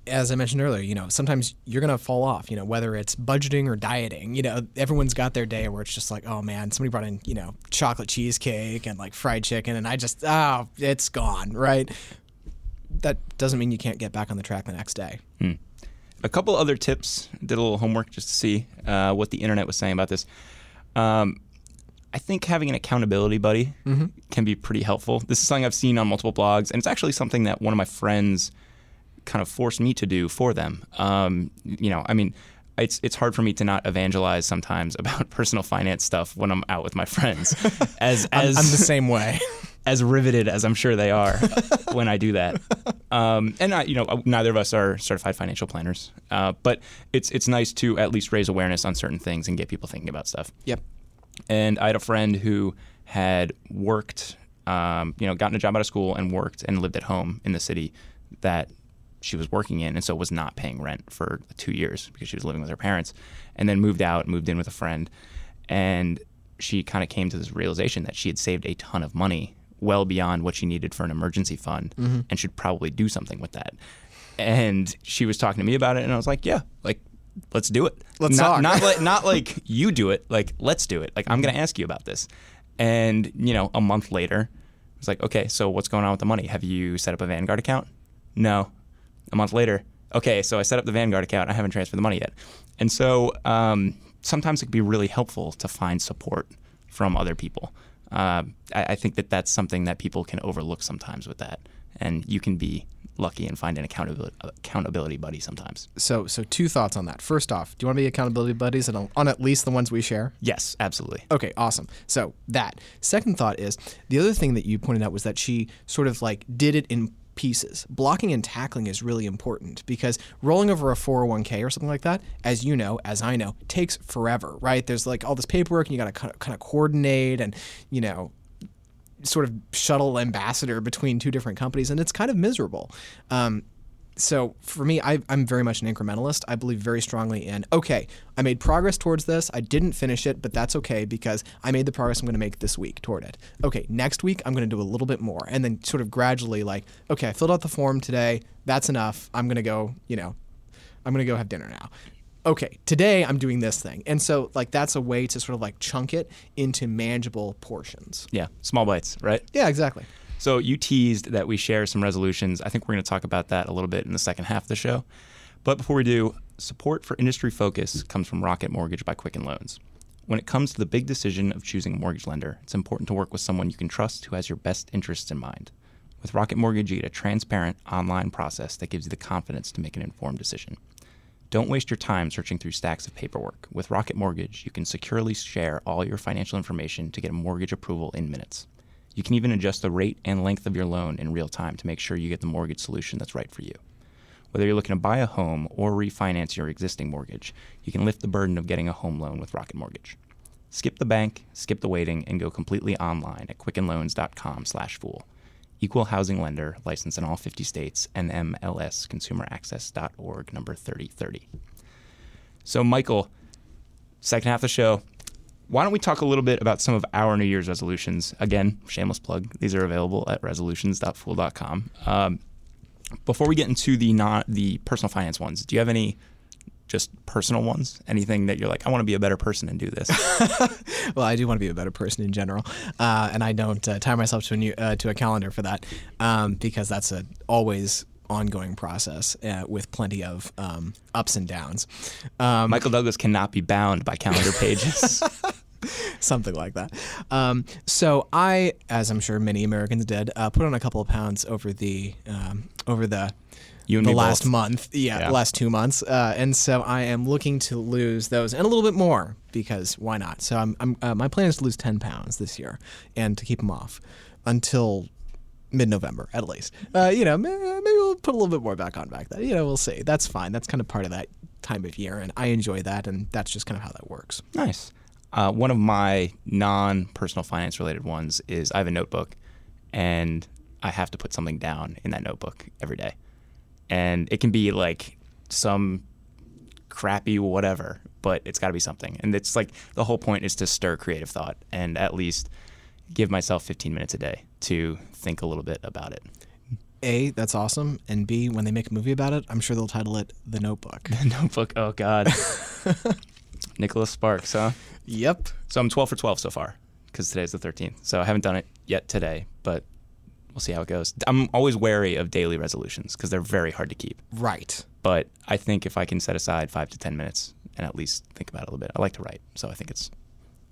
as 0.07 0.31
I 0.31 0.35
mentioned 0.35 0.61
earlier, 0.61 0.81
you 0.81 0.95
know, 0.95 1.09
sometimes 1.09 1.55
you're 1.65 1.81
going 1.81 1.91
to 1.91 1.97
fall 1.97 2.23
off, 2.23 2.49
you 2.49 2.57
know, 2.57 2.65
whether 2.65 2.95
it's 2.95 3.15
budgeting 3.15 3.67
or 3.67 3.75
dieting. 3.75 4.35
You 4.35 4.41
know, 4.41 4.61
everyone's 4.75 5.13
got 5.13 5.33
their 5.33 5.45
day 5.45 5.67
where 5.67 5.81
it's 5.81 5.93
just 5.93 6.11
like, 6.11 6.27
oh 6.27 6.41
man, 6.41 6.71
somebody 6.71 6.89
brought 6.89 7.03
in, 7.03 7.19
you 7.25 7.33
know, 7.33 7.53
chocolate 7.69 8.09
cheesecake 8.09 8.85
and 8.85 8.97
like 8.97 9.13
fried 9.13 9.43
chicken, 9.43 9.75
and 9.75 9.87
I 9.87 9.95
just, 9.95 10.23
oh, 10.25 10.67
it's 10.77 11.09
gone, 11.09 11.51
right? 11.51 11.89
That 13.01 13.17
doesn't 13.37 13.59
mean 13.59 13.71
you 13.71 13.77
can't 13.77 13.97
get 13.97 14.11
back 14.11 14.31
on 14.31 14.37
the 14.37 14.43
track 14.43 14.65
the 14.65 14.71
next 14.71 14.95
day. 14.95 15.19
Hmm. 15.39 15.53
A 16.23 16.29
couple 16.29 16.55
other 16.55 16.75
tips, 16.75 17.29
did 17.45 17.57
a 17.57 17.61
little 17.61 17.77
homework 17.77 18.09
just 18.09 18.27
to 18.29 18.33
see 18.33 18.65
uh, 18.87 19.13
what 19.13 19.29
the 19.29 19.37
internet 19.37 19.67
was 19.67 19.75
saying 19.75 19.93
about 19.93 20.09
this. 20.09 20.25
Um, 20.95 21.41
I 22.13 22.17
think 22.17 22.45
having 22.45 22.69
an 22.69 22.75
accountability 22.75 23.37
buddy 23.37 23.73
mm-hmm. 23.85 24.05
can 24.31 24.43
be 24.43 24.55
pretty 24.55 24.81
helpful. 24.81 25.19
This 25.19 25.39
is 25.39 25.47
something 25.47 25.65
I've 25.65 25.73
seen 25.73 25.97
on 25.99 26.07
multiple 26.07 26.33
blogs, 26.33 26.71
and 26.71 26.79
it's 26.79 26.87
actually 26.87 27.11
something 27.11 27.43
that 27.43 27.61
one 27.61 27.73
of 27.73 27.77
my 27.77 27.85
friends 27.85 28.51
kind 29.27 29.41
of 29.41 29.48
forced 29.48 29.79
me 29.79 29.93
to 29.93 30.07
do 30.07 30.27
for 30.27 30.53
them. 30.53 30.84
Um, 30.98 31.51
you 31.63 31.91
know, 31.91 32.03
I 32.07 32.15
mean, 32.15 32.34
it's 32.77 33.00
it's 33.03 33.15
hard 33.15 33.36
for 33.36 33.41
me 33.41 33.53
to 33.53 33.63
not 33.63 33.86
evangelize 33.86 34.46
sometimes 34.46 34.96
about 35.00 35.29
personal 35.29 35.63
finance 35.63 36.03
stuff 36.03 36.36
when 36.36 36.51
I'm 36.51 36.63
out 36.69 36.84
with 36.84 36.96
my 36.96 37.05
friends. 37.05 37.53
As 38.00 38.25
as 38.31 38.57
I'm, 38.57 38.65
I'm 38.65 38.72
the 38.72 38.77
same 38.77 39.07
way. 39.07 39.39
As 39.86 40.03
riveted 40.03 40.50
as 40.50 40.65
I'm 40.65 40.74
sure 40.74 40.98
they 40.98 41.12
are 41.12 41.38
when 41.93 42.10
I 42.10 42.17
do 42.17 42.34
that. 42.34 42.60
Um, 43.10 43.55
and 43.57 43.74
I, 43.74 43.84
you 43.84 43.96
know, 43.96 44.22
neither 44.25 44.50
of 44.50 44.57
us 44.57 44.74
are 44.74 44.98
certified 44.98 45.38
financial 45.38 45.65
planners, 45.65 46.12
uh, 46.29 46.51
but 46.62 46.81
it's 47.13 47.31
it's 47.31 47.48
nice 47.48 47.72
to 47.75 47.98
at 47.98 48.12
least 48.12 48.34
raise 48.34 48.50
awareness 48.50 48.84
on 48.84 48.96
certain 48.96 49.17
things 49.17 49.48
and 49.48 49.57
get 49.57 49.69
people 49.69 49.88
thinking 49.88 50.10
about 50.10 50.27
stuff. 50.27 50.51
Yep. 50.65 50.81
And 51.48 51.79
I 51.79 51.88
had 51.88 51.96
a 51.96 52.01
friend 52.01 52.36
who 52.36 52.75
had 53.05 53.53
worked, 53.69 54.36
um, 54.65 55.15
you 55.19 55.25
know, 55.25 55.36
gotten 55.36 55.55
a 55.55 55.60
job 55.60 55.74
out 55.74 55.79
of 55.79 55.86
school 55.86 56.15
and 56.15 56.34
worked 56.34 56.63
and 56.63 56.81
lived 56.81 56.98
at 56.98 57.03
home 57.03 57.39
in 57.46 57.53
the 57.53 57.60
city 57.62 57.93
that 58.41 58.69
she 59.21 59.36
was 59.36 59.51
working 59.51 59.79
in, 59.79 59.95
and 59.95 60.03
so 60.03 60.15
was 60.15 60.31
not 60.31 60.55
paying 60.55 60.81
rent 60.81 61.12
for 61.12 61.39
two 61.57 61.71
years 61.71 62.09
because 62.13 62.27
she 62.27 62.36
was 62.36 62.45
living 62.45 62.62
with 62.62 62.69
her 62.69 62.77
parents, 62.77 63.13
and 63.55 63.67
then 63.67 63.79
moved 63.79 64.01
out, 64.01 64.27
moved 64.27 64.47
in 64.50 64.57
with 64.57 64.67
a 64.67 64.71
friend, 64.71 65.09
and 65.69 66.19
she 66.59 66.83
kind 66.83 67.03
of 67.03 67.09
came 67.09 67.29
to 67.29 67.38
this 67.38 67.51
realization 67.51 68.03
that 68.03 68.15
she 68.15 68.29
had 68.29 68.38
saved 68.38 68.65
a 68.65 68.74
ton 68.75 69.03
of 69.03 69.15
money, 69.15 69.55
well 69.79 70.05
beyond 70.05 70.43
what 70.43 70.55
she 70.55 70.65
needed 70.65 70.93
for 70.93 71.03
an 71.03 71.12
emergency 71.12 71.55
fund, 71.55 71.95
mm-hmm. 71.97 72.21
and 72.29 72.39
should 72.39 72.55
probably 72.55 72.89
do 72.89 73.09
something 73.09 73.39
with 73.39 73.51
that. 73.53 73.74
And 74.38 74.95
she 75.03 75.25
was 75.25 75.38
talking 75.38 75.62
to 75.62 75.65
me 75.65 75.75
about 75.75 75.97
it, 75.97 76.03
and 76.03 76.13
I 76.13 76.15
was 76.15 76.27
like, 76.27 76.45
"Yeah, 76.45 76.62
like 76.83 77.00
let's 77.53 77.69
do 77.69 77.86
it. 77.86 78.03
Let's 78.19 78.38
not, 78.38 78.47
talk. 78.47 78.62
not 78.62 78.81
like 78.81 79.01
not 79.01 79.25
like 79.33 79.57
you 79.65 79.91
do 79.91 80.12
it. 80.12 80.25
Like 80.29 80.53
let's 80.59 80.86
do 80.86 81.01
it. 81.01 81.12
Like 81.15 81.25
I'm 81.29 81.41
going 81.41 81.53
to 81.53 81.59
ask 81.59 81.79
you 81.79 81.86
about 81.86 82.05
this." 82.05 82.27
And 82.79 83.31
you 83.36 83.55
know, 83.55 83.71
a 83.74 83.81
month 83.81 84.12
later, 84.12 84.50
I 84.51 84.97
was 85.00 85.07
like, 85.07 85.24
"Okay, 85.24 85.47
so 85.47 85.69
what's 85.69 85.88
going 85.88 86.05
on 86.05 86.12
with 86.12 86.19
the 86.19 86.27
money? 86.27 86.45
Have 86.47 86.63
you 86.63 87.00
set 87.00 87.15
up 87.15 87.21
a 87.21 87.25
Vanguard 87.25 87.57
account?" 87.57 87.88
No 88.36 88.71
a 89.31 89.36
month 89.36 89.53
later, 89.53 89.84
okay, 90.13 90.41
so 90.41 90.60
I 90.60 90.62
set 90.63 90.79
up 90.79 90.86
the 90.86 90.91
Vanguard 90.91 91.24
account. 91.24 91.50
I 91.50 91.53
haven't 91.53 91.72
transferred 91.72 91.98
the 91.98 92.01
money 92.01 92.17
yet. 92.17 92.34
And 92.79 92.91
so 92.91 93.31
um, 93.46 93.96
sometimes 94.22 94.62
it 94.62 94.67
can 94.67 94.72
be 94.72 94.81
really 94.81 95.07
helpful 95.07 95.51
to 95.53 95.67
find 95.67 96.01
support 96.01 96.48
from 96.88 97.17
other 97.17 97.36
people. 97.36 97.74
Uh, 98.12 98.43
I, 98.74 98.84
I, 98.89 98.96
think 98.96 99.15
that 99.15 99.29
that's 99.29 99.51
something 99.51 99.84
that 99.84 99.98
people 99.98 100.24
can 100.24 100.39
overlook 100.41 100.81
sometimes 100.81 101.27
with 101.27 101.39
that. 101.39 101.60
And 101.98 102.24
you 102.25 102.39
can 102.39 102.55
be 102.55 102.86
lucky 103.17 103.46
and 103.48 103.57
find 103.60 103.77
an 103.77 103.84
accountability, 103.84 104.36
accountability 104.41 105.17
buddy 105.17 105.39
sometimes. 105.39 105.89
So, 105.98 106.25
so 106.25 106.43
two 106.43 106.69
thoughts 106.69 106.96
on 106.96 107.05
that. 107.05 107.22
First 107.22 107.51
off, 107.51 107.77
do 107.77 107.84
you 107.84 107.88
want 107.88 107.98
to 107.98 108.01
be 108.03 108.07
accountability 108.07 108.53
buddies 108.53 108.88
on, 108.88 109.10
on 109.17 109.27
at 109.27 109.41
least 109.41 109.65
the 109.65 109.72
ones 109.72 109.91
we 109.91 110.01
share? 110.01 110.34
Yes, 110.39 110.75
absolutely. 110.79 111.24
Okay, 111.31 111.51
awesome. 111.57 111.88
So 112.05 112.34
that. 112.48 112.79
Second 113.01 113.38
thought 113.38 113.60
is 113.60 113.77
the 114.07 114.19
other 114.19 114.34
thing 114.34 114.53
that 114.53 114.65
you 114.65 114.79
pointed 114.79 115.03
out 115.03 115.12
was 115.12 115.24
that 115.24 115.38
she 115.38 115.67
sort 115.86 116.07
of 116.07 116.22
like 116.22 116.46
did 116.55 116.75
it 116.75 116.86
in 116.88 117.13
pieces. 117.38 117.88
Blocking 117.89 118.34
and 118.34 118.44
tackling 118.44 118.88
is 118.88 119.01
really 119.01 119.25
important 119.25 119.86
because 119.86 120.20
rolling 120.41 120.70
over 120.70 120.91
a 120.91 120.96
401k 120.96 121.65
or 121.65 121.70
something 121.70 121.88
like 121.88 122.01
that, 122.01 122.22
as 122.44 122.65
you 122.65 122.75
know, 122.75 123.00
as 123.06 123.22
I 123.22 123.38
know, 123.38 123.56
takes 123.70 123.96
forever, 123.98 124.58
right? 124.60 124.86
There's 124.86 125.08
like 125.08 125.24
all 125.24 125.36
this 125.36 125.46
paperwork 125.46 125.88
and 125.88 125.94
you 125.94 125.98
got 125.98 126.13
to 126.13 126.29
kind 126.39 126.53
of 126.53 126.60
coordinate 126.60 127.39
and, 127.39 127.56
you 127.89 128.01
know, 128.01 128.32
sort 129.24 129.46
of 129.48 129.53
shuttle 129.72 130.20
ambassador 130.20 130.82
between 130.82 131.20
two 131.20 131.32
different 131.32 131.58
companies, 131.58 131.89
and 131.89 132.00
it's 132.00 132.12
kind 132.12 132.29
of 132.29 132.38
miserable. 132.38 132.91
Um, 133.32 133.63
so 134.17 134.55
for 134.62 134.83
me, 134.83 135.00
I, 135.01 135.19
am 135.29 135.45
very 135.45 135.63
much 135.63 135.81
an 135.81 135.93
incrementalist. 135.93 136.43
I 136.47 136.55
believe 136.55 136.79
very 136.79 137.01
strongly 137.01 137.45
in 137.45 137.65
okay, 137.71 138.07
I 138.38 138.41
made 138.41 138.59
progress 138.59 138.97
towards 138.97 139.25
this. 139.25 139.50
I 139.53 139.62
didn't 139.62 139.93
finish 139.93 140.25
it, 140.27 140.41
but 140.41 140.53
that's 140.53 140.75
okay 140.77 141.05
because 141.05 141.43
I 141.63 141.71
made 141.71 141.86
the 141.86 141.91
progress 141.91 142.19
I'm 142.19 142.25
going 142.25 142.33
to 142.33 142.39
make 142.39 142.59
this 142.59 142.77
week 142.77 143.01
toward 143.01 143.24
it. 143.24 143.38
Okay, 143.63 143.86
next 143.89 144.24
week 144.24 144.41
I'm 144.45 144.53
going 144.53 144.67
to 144.67 144.75
do 144.75 144.81
a 144.81 144.83
little 144.83 145.07
bit 145.07 145.21
more, 145.21 145.45
and 145.47 145.63
then 145.63 145.83
sort 145.83 146.01
of 146.01 146.12
gradually 146.12 146.63
like 146.63 146.86
okay, 147.09 147.29
I 147.29 147.33
filled 147.33 147.51
out 147.51 147.62
the 147.62 147.67
form 147.67 148.00
today. 148.01 148.41
That's 148.65 148.89
enough. 148.89 149.29
I'm 149.33 149.47
going 149.47 149.55
to 149.55 149.62
go. 149.62 149.93
You 150.07 150.17
know, 150.17 150.36
I'm 151.05 151.13
going 151.13 151.25
to 151.25 151.31
go 151.31 151.36
have 151.36 151.50
dinner 151.50 151.69
now. 151.69 151.89
Okay, 152.45 152.79
today 152.86 153.25
I'm 153.25 153.38
doing 153.38 153.59
this 153.59 153.81
thing, 153.81 154.03
and 154.05 154.21
so 154.21 154.51
like 154.53 154.71
that's 154.71 154.95
a 154.95 155.01
way 155.01 155.27
to 155.27 155.39
sort 155.39 155.55
of 155.55 155.62
like 155.62 155.79
chunk 155.79 156.13
it 156.13 156.31
into 156.55 156.88
manageable 156.88 157.55
portions. 157.62 158.27
Yeah, 158.31 158.47
small 158.62 158.86
bites, 158.86 159.17
right? 159.21 159.41
Yeah, 159.53 159.67
exactly. 159.67 160.05
So 160.39 160.60
you 160.60 160.77
teased 160.77 161.32
that 161.32 161.48
we 161.48 161.58
share 161.58 161.86
some 161.86 162.03
resolutions. 162.03 162.62
I 162.62 162.70
think 162.70 162.88
we're 162.88 162.94
going 162.94 163.03
to 163.03 163.10
talk 163.10 163.24
about 163.24 163.48
that 163.50 163.67
a 163.67 163.74
little 163.74 163.88
bit 163.88 164.06
in 164.06 164.13
the 164.13 164.20
second 164.20 164.46
half 164.46 164.63
of 164.63 164.67
the 164.67 164.75
show. 164.75 165.03
But 165.63 165.77
before 165.77 165.96
we 165.96 166.03
do, 166.03 166.36
support 166.58 167.03
for 167.03 167.15
industry 167.17 167.50
focus 167.50 168.03
comes 168.03 168.27
from 168.27 168.44
Rocket 168.44 168.72
Mortgage 168.72 169.03
by 169.03 169.15
Quicken 169.15 169.44
Loans. 169.44 169.79
When 170.27 170.39
it 170.39 170.46
comes 170.46 170.74
to 170.74 170.77
the 170.77 170.86
big 170.86 171.06
decision 171.06 171.51
of 171.51 171.63
choosing 171.63 171.96
a 171.96 171.98
mortgage 171.98 172.27
lender, 172.27 172.60
it's 172.62 172.75
important 172.75 173.08
to 173.08 173.13
work 173.13 173.32
with 173.32 173.41
someone 173.41 173.70
you 173.70 173.77
can 173.77 173.88
trust 173.88 174.25
who 174.25 174.36
has 174.36 174.48
your 174.48 174.58
best 174.58 174.89
interests 174.94 175.32
in 175.32 175.38
mind. 175.38 175.72
With 176.22 176.34
Rocket 176.34 176.58
Mortgage, 176.58 176.91
you 176.91 176.98
get 176.98 177.06
a 177.06 177.10
transparent 177.10 177.77
online 177.91 178.29
process 178.29 178.77
that 178.77 178.89
gives 178.89 179.06
you 179.06 179.10
the 179.10 179.15
confidence 179.15 179.72
to 179.72 179.82
make 179.82 179.96
an 179.96 180.03
informed 180.03 180.38
decision. 180.38 180.77
Don't 181.50 181.70
waste 181.70 181.89
your 181.89 181.98
time 181.98 182.29
searching 182.29 182.60
through 182.60 182.72
stacks 182.72 183.08
of 183.08 183.15
paperwork. 183.15 183.67
With 183.72 183.89
Rocket 183.89 184.15
Mortgage, 184.15 184.65
you 184.65 184.72
can 184.72 184.86
securely 184.86 185.34
share 185.34 185.82
all 185.86 186.06
your 186.06 186.17
financial 186.17 186.58
information 186.58 187.10
to 187.12 187.22
get 187.22 187.32
a 187.32 187.34
mortgage 187.34 187.72
approval 187.72 188.12
in 188.12 188.29
minutes. 188.29 188.67
You 189.17 189.24
can 189.24 189.33
even 189.33 189.51
adjust 189.51 189.81
the 189.81 189.89
rate 189.89 190.19
and 190.24 190.43
length 190.43 190.67
of 190.67 190.75
your 190.75 190.86
loan 190.86 191.15
in 191.17 191.33
real 191.33 191.50
time 191.50 191.75
to 191.77 191.88
make 191.88 192.00
sure 192.00 192.15
you 192.15 192.29
get 192.29 192.41
the 192.41 192.45
mortgage 192.45 192.79
solution 192.79 193.17
that's 193.17 193.33
right 193.33 193.50
for 193.50 193.63
you. 193.63 193.74
Whether 194.51 194.67
you're 194.67 194.75
looking 194.75 194.95
to 194.95 195.01
buy 195.01 195.17
a 195.17 195.25
home 195.25 195.67
or 195.71 195.93
refinance 195.93 196.55
your 196.55 196.69
existing 196.69 197.09
mortgage, 197.09 197.51
you 197.83 197.91
can 197.91 198.05
lift 198.05 198.21
the 198.21 198.27
burden 198.27 198.59
of 198.59 198.67
getting 198.67 198.88
a 198.88 198.93
home 198.93 199.19
loan 199.19 199.39
with 199.39 199.55
Rocket 199.55 199.75
Mortgage. 199.75 200.19
Skip 200.69 201.00
the 201.00 201.05
bank, 201.05 201.45
skip 201.51 201.81
the 201.81 201.89
waiting, 201.89 202.25
and 202.27 202.39
go 202.39 202.51
completely 202.51 202.95
online 202.97 203.47
at 203.50 203.57
quickenloans.com/fool. 203.57 205.24
Equal 205.81 206.05
housing 206.05 206.39
lender, 206.39 206.77
licensed 206.86 207.17
in 207.17 207.24
all 207.24 207.38
50 207.38 207.63
states, 207.63 208.07
and 208.13 208.29
MLSConsumerAccess.org, 208.29 210.53
number 210.53 210.75
3030. 210.75 211.50
So, 212.63 212.83
Michael, 212.83 213.31
second 214.19 214.51
half 214.51 214.59
of 214.59 214.62
the 214.62 214.67
show, 214.67 215.01
why 215.69 215.83
don't 215.83 215.91
we 215.91 216.00
talk 216.00 216.21
a 216.21 216.25
little 216.25 216.43
bit 216.43 216.62
about 216.62 216.81
some 216.81 216.93
of 216.93 217.05
our 217.13 217.36
New 217.38 217.45
Year's 217.45 217.67
resolutions? 217.67 218.33
Again, 218.39 218.79
shameless 218.88 219.19
plug. 219.19 219.53
These 219.59 219.75
are 219.75 219.83
available 219.83 220.24
at 220.27 220.41
resolutions.fool.com. 220.41 221.89
Um, 222.05 222.39
before 223.25 223.47
we 223.47 223.55
get 223.55 223.67
into 223.67 223.97
the 223.97 224.13
not 224.13 224.45
the 224.47 224.79
personal 224.79 225.09
finance 225.09 225.39
ones, 225.39 225.65
do 225.65 225.75
you 225.75 225.79
have 225.79 225.89
any 225.89 226.17
just 226.88 227.09
personal 227.25 227.63
ones? 227.63 228.00
Anything 228.07 228.45
that 228.47 228.59
you're 228.59 228.69
like, 228.69 228.86
I 228.86 228.89
want 228.89 229.01
to 229.01 229.05
be 229.05 229.13
a 229.13 229.19
better 229.19 229.38
person 229.38 229.69
and 229.69 229.79
do 229.79 229.89
this? 229.89 230.09
well, 231.15 231.25
I 231.25 231.36
do 231.36 231.47
want 231.47 231.57
to 231.57 231.59
be 231.59 231.69
a 231.69 231.74
better 231.74 231.91
person 231.91 232.24
in 232.24 232.31
general, 232.31 232.65
uh, 233.00 233.29
and 233.31 233.43
I 233.43 233.51
don't 233.51 233.86
uh, 233.88 234.00
tie 234.00 234.15
myself 234.15 234.45
to 234.45 234.53
a 234.53 234.57
new, 234.57 234.74
uh, 234.77 234.95
to 234.97 235.09
a 235.09 235.13
calendar 235.13 235.51
for 235.51 235.62
that 235.63 235.86
um, 236.19 236.55
because 236.55 236.89
that's 236.89 237.12
a 237.12 237.24
always 237.47 238.05
ongoing 238.29 238.75
process 238.75 239.38
uh, 239.43 239.63
with 239.67 239.91
plenty 239.91 240.24
of 240.24 240.51
um, 240.57 240.93
ups 241.13 241.36
and 241.36 241.47
downs. 241.47 241.88
Um, 242.39 242.69
Michael 242.69 242.91
Douglass 242.91 243.17
cannot 243.17 243.51
be 243.51 243.62
bound 243.62 244.05
by 244.05 244.15
calendar 244.15 244.51
pages. 244.53 245.24
Something 246.19 246.55
like 246.55 246.74
that. 246.74 246.91
Um, 247.31 247.65
so 247.86 248.27
I, 248.34 248.74
as 248.89 249.10
I'm 249.10 249.19
sure 249.19 249.39
many 249.39 249.63
Americans 249.63 250.05
did, 250.05 250.31
uh, 250.36 250.50
put 250.50 250.65
on 250.65 250.74
a 250.74 250.79
couple 250.79 251.01
of 251.01 251.07
pounds 251.07 251.46
over 251.46 251.74
the 251.74 252.13
um, 252.27 252.69
over 252.88 253.07
the 253.07 253.31
the 253.88 254.12
last 254.12 254.43
both. 254.43 254.51
month, 254.51 254.89
yeah, 254.91 255.19
yeah, 255.19 255.27
the 255.27 255.34
last 255.34 255.55
two 255.55 255.69
months, 255.69 256.03
uh, 256.03 256.34
and 256.36 256.55
so 256.55 256.81
I 256.81 257.01
am 257.03 257.27
looking 257.27 257.60
to 257.60 257.77
lose 257.77 258.27
those 258.27 258.53
and 258.53 258.65
a 258.65 258.67
little 258.67 258.84
bit 258.84 258.93
more 258.93 259.36
because 259.51 259.98
why 259.98 260.17
not? 260.17 260.41
So 260.41 260.57
I'm, 260.57 260.75
I'm 260.79 260.98
uh, 261.01 261.15
my 261.15 261.27
plan 261.27 261.48
is 261.48 261.57
to 261.57 261.63
lose 261.63 261.77
ten 261.77 262.00
pounds 262.00 262.38
this 262.38 262.60
year 262.60 262.79
and 263.15 263.38
to 263.38 263.46
keep 263.46 263.60
them 263.60 263.72
off 263.72 264.01
until 264.46 265.07
mid-November 265.72 266.29
at 266.34 266.48
least. 266.48 266.74
Uh, 266.93 267.12
you 267.13 267.25
know, 267.25 267.38
maybe 267.38 267.53
we'll 267.55 268.15
put 268.15 268.34
a 268.34 268.38
little 268.38 268.48
bit 268.48 268.62
more 268.62 268.75
back 268.75 268.98
on 268.98 269.10
back 269.10 269.29
then. 269.29 269.43
You 269.43 269.55
know, 269.55 269.65
we'll 269.65 269.77
see. 269.77 270.01
That's 270.01 270.27
fine. 270.27 270.51
That's 270.51 270.67
kind 270.67 270.81
of 270.81 270.88
part 270.88 271.05
of 271.05 271.12
that 271.12 271.27
time 271.62 271.86
of 271.86 271.98
year, 271.98 272.19
and 272.19 272.31
I 272.38 272.48
enjoy 272.48 272.81
that, 272.84 273.07
and 273.07 273.27
that's 273.31 273.51
just 273.51 273.65
kind 273.65 273.77
of 273.77 273.84
how 273.84 273.91
that 273.91 274.10
works. 274.10 274.41
Nice. 274.53 274.91
Uh, 275.34 275.51
one 275.51 275.72
of 275.72 275.77
my 275.77 276.31
non-personal 276.46 277.43
finance 277.43 277.79
related 277.79 278.03
ones 278.03 278.41
is 278.48 278.72
I 278.72 278.77
have 278.79 278.88
a 278.88 278.91
notebook, 278.91 279.36
and 279.93 280.48
I 280.81 280.89
have 280.91 281.12
to 281.12 281.17
put 281.17 281.34
something 281.34 281.57
down 281.57 281.98
in 282.03 282.12
that 282.12 282.24
notebook 282.24 282.65
every 282.81 282.96
day, 282.98 283.15
and 283.89 284.27
it 284.31 284.39
can 284.39 284.51
be 284.51 284.72
like 284.72 285.17
some 285.50 286.03
crappy 286.89 287.38
whatever, 287.39 288.01
but 288.22 288.41
it's 288.46 288.60
got 288.60 288.67
to 288.67 288.74
be 288.74 288.79
something. 288.79 289.17
And 289.19 289.36
it's 289.36 289.55
like 289.55 289.69
the 289.93 290.03
whole 290.03 290.17
point 290.17 290.43
is 290.46 290.55
to 290.55 290.67
stir 290.67 290.98
creative 290.98 291.29
thought 291.29 291.57
and 291.72 291.98
at 291.98 292.13
least 292.13 292.50
give 293.13 293.29
myself 293.29 293.63
15 293.63 293.93
minutes 293.93 294.13
a 294.13 294.17
day 294.17 294.43
to 294.62 294.98
think 295.13 295.41
a 295.41 295.46
little 295.46 295.63
bit 295.63 295.79
about 295.84 296.13
it. 296.13 296.24
A, 297.03 297.29
that's 297.31 297.53
awesome, 297.53 298.00
and 298.07 298.25
B, 298.25 298.50
when 298.50 298.65
they 298.65 298.72
make 298.72 298.89
a 298.89 298.93
movie 298.93 299.12
about 299.12 299.31
it, 299.31 299.46
I'm 299.50 299.60
sure 299.60 299.75
they'll 299.75 299.88
title 299.88 300.17
it 300.17 300.34
The 300.48 300.60
Notebook. 300.60 301.03
The 301.10 301.29
Notebook. 301.29 301.74
Oh 301.75 301.91
God. 301.91 302.29
Nicholas 303.79 304.09
Sparks, 304.09 304.53
huh? 304.53 304.71
Yep. 305.05 305.49
So 305.67 305.81
I'm 305.81 305.89
12 305.89 306.09
for 306.09 306.15
12 306.15 306.39
so 306.39 306.49
far 306.49 306.75
because 307.07 307.29
today's 307.29 307.51
the 307.51 307.59
13th. 307.59 307.95
So 308.01 308.21
I 308.21 308.25
haven't 308.25 308.41
done 308.41 308.55
it 308.55 308.67
yet 308.85 309.07
today, 309.07 309.47
but 309.63 309.83
we'll 310.53 310.59
see 310.59 310.71
how 310.71 310.81
it 310.81 310.87
goes. 310.87 311.13
I'm 311.25 311.49
always 311.53 311.75
wary 311.75 312.15
of 312.15 312.31
daily 312.31 312.57
resolutions 312.57 313.15
because 313.15 313.29
they're 313.29 313.41
very 313.41 313.71
hard 313.71 313.89
to 313.89 313.95
keep. 313.95 314.21
Right. 314.33 314.83
But 315.03 315.27
I 315.47 315.57
think 315.57 315.85
if 315.85 315.97
I 315.97 316.05
can 316.05 316.19
set 316.19 316.35
aside 316.35 316.71
five 316.71 316.89
to 316.89 316.97
10 316.97 317.15
minutes 317.15 317.53
and 317.77 317.85
at 317.85 317.95
least 317.95 318.25
think 318.35 318.49
about 318.49 318.63
it 318.63 318.69
a 318.69 318.71
little 318.71 318.79
bit, 318.79 318.91
I 318.95 319.01
like 319.01 319.13
to 319.13 319.23
write. 319.23 319.41
So 319.55 319.69
I 319.69 319.73
think 319.73 319.91
it's 319.91 320.11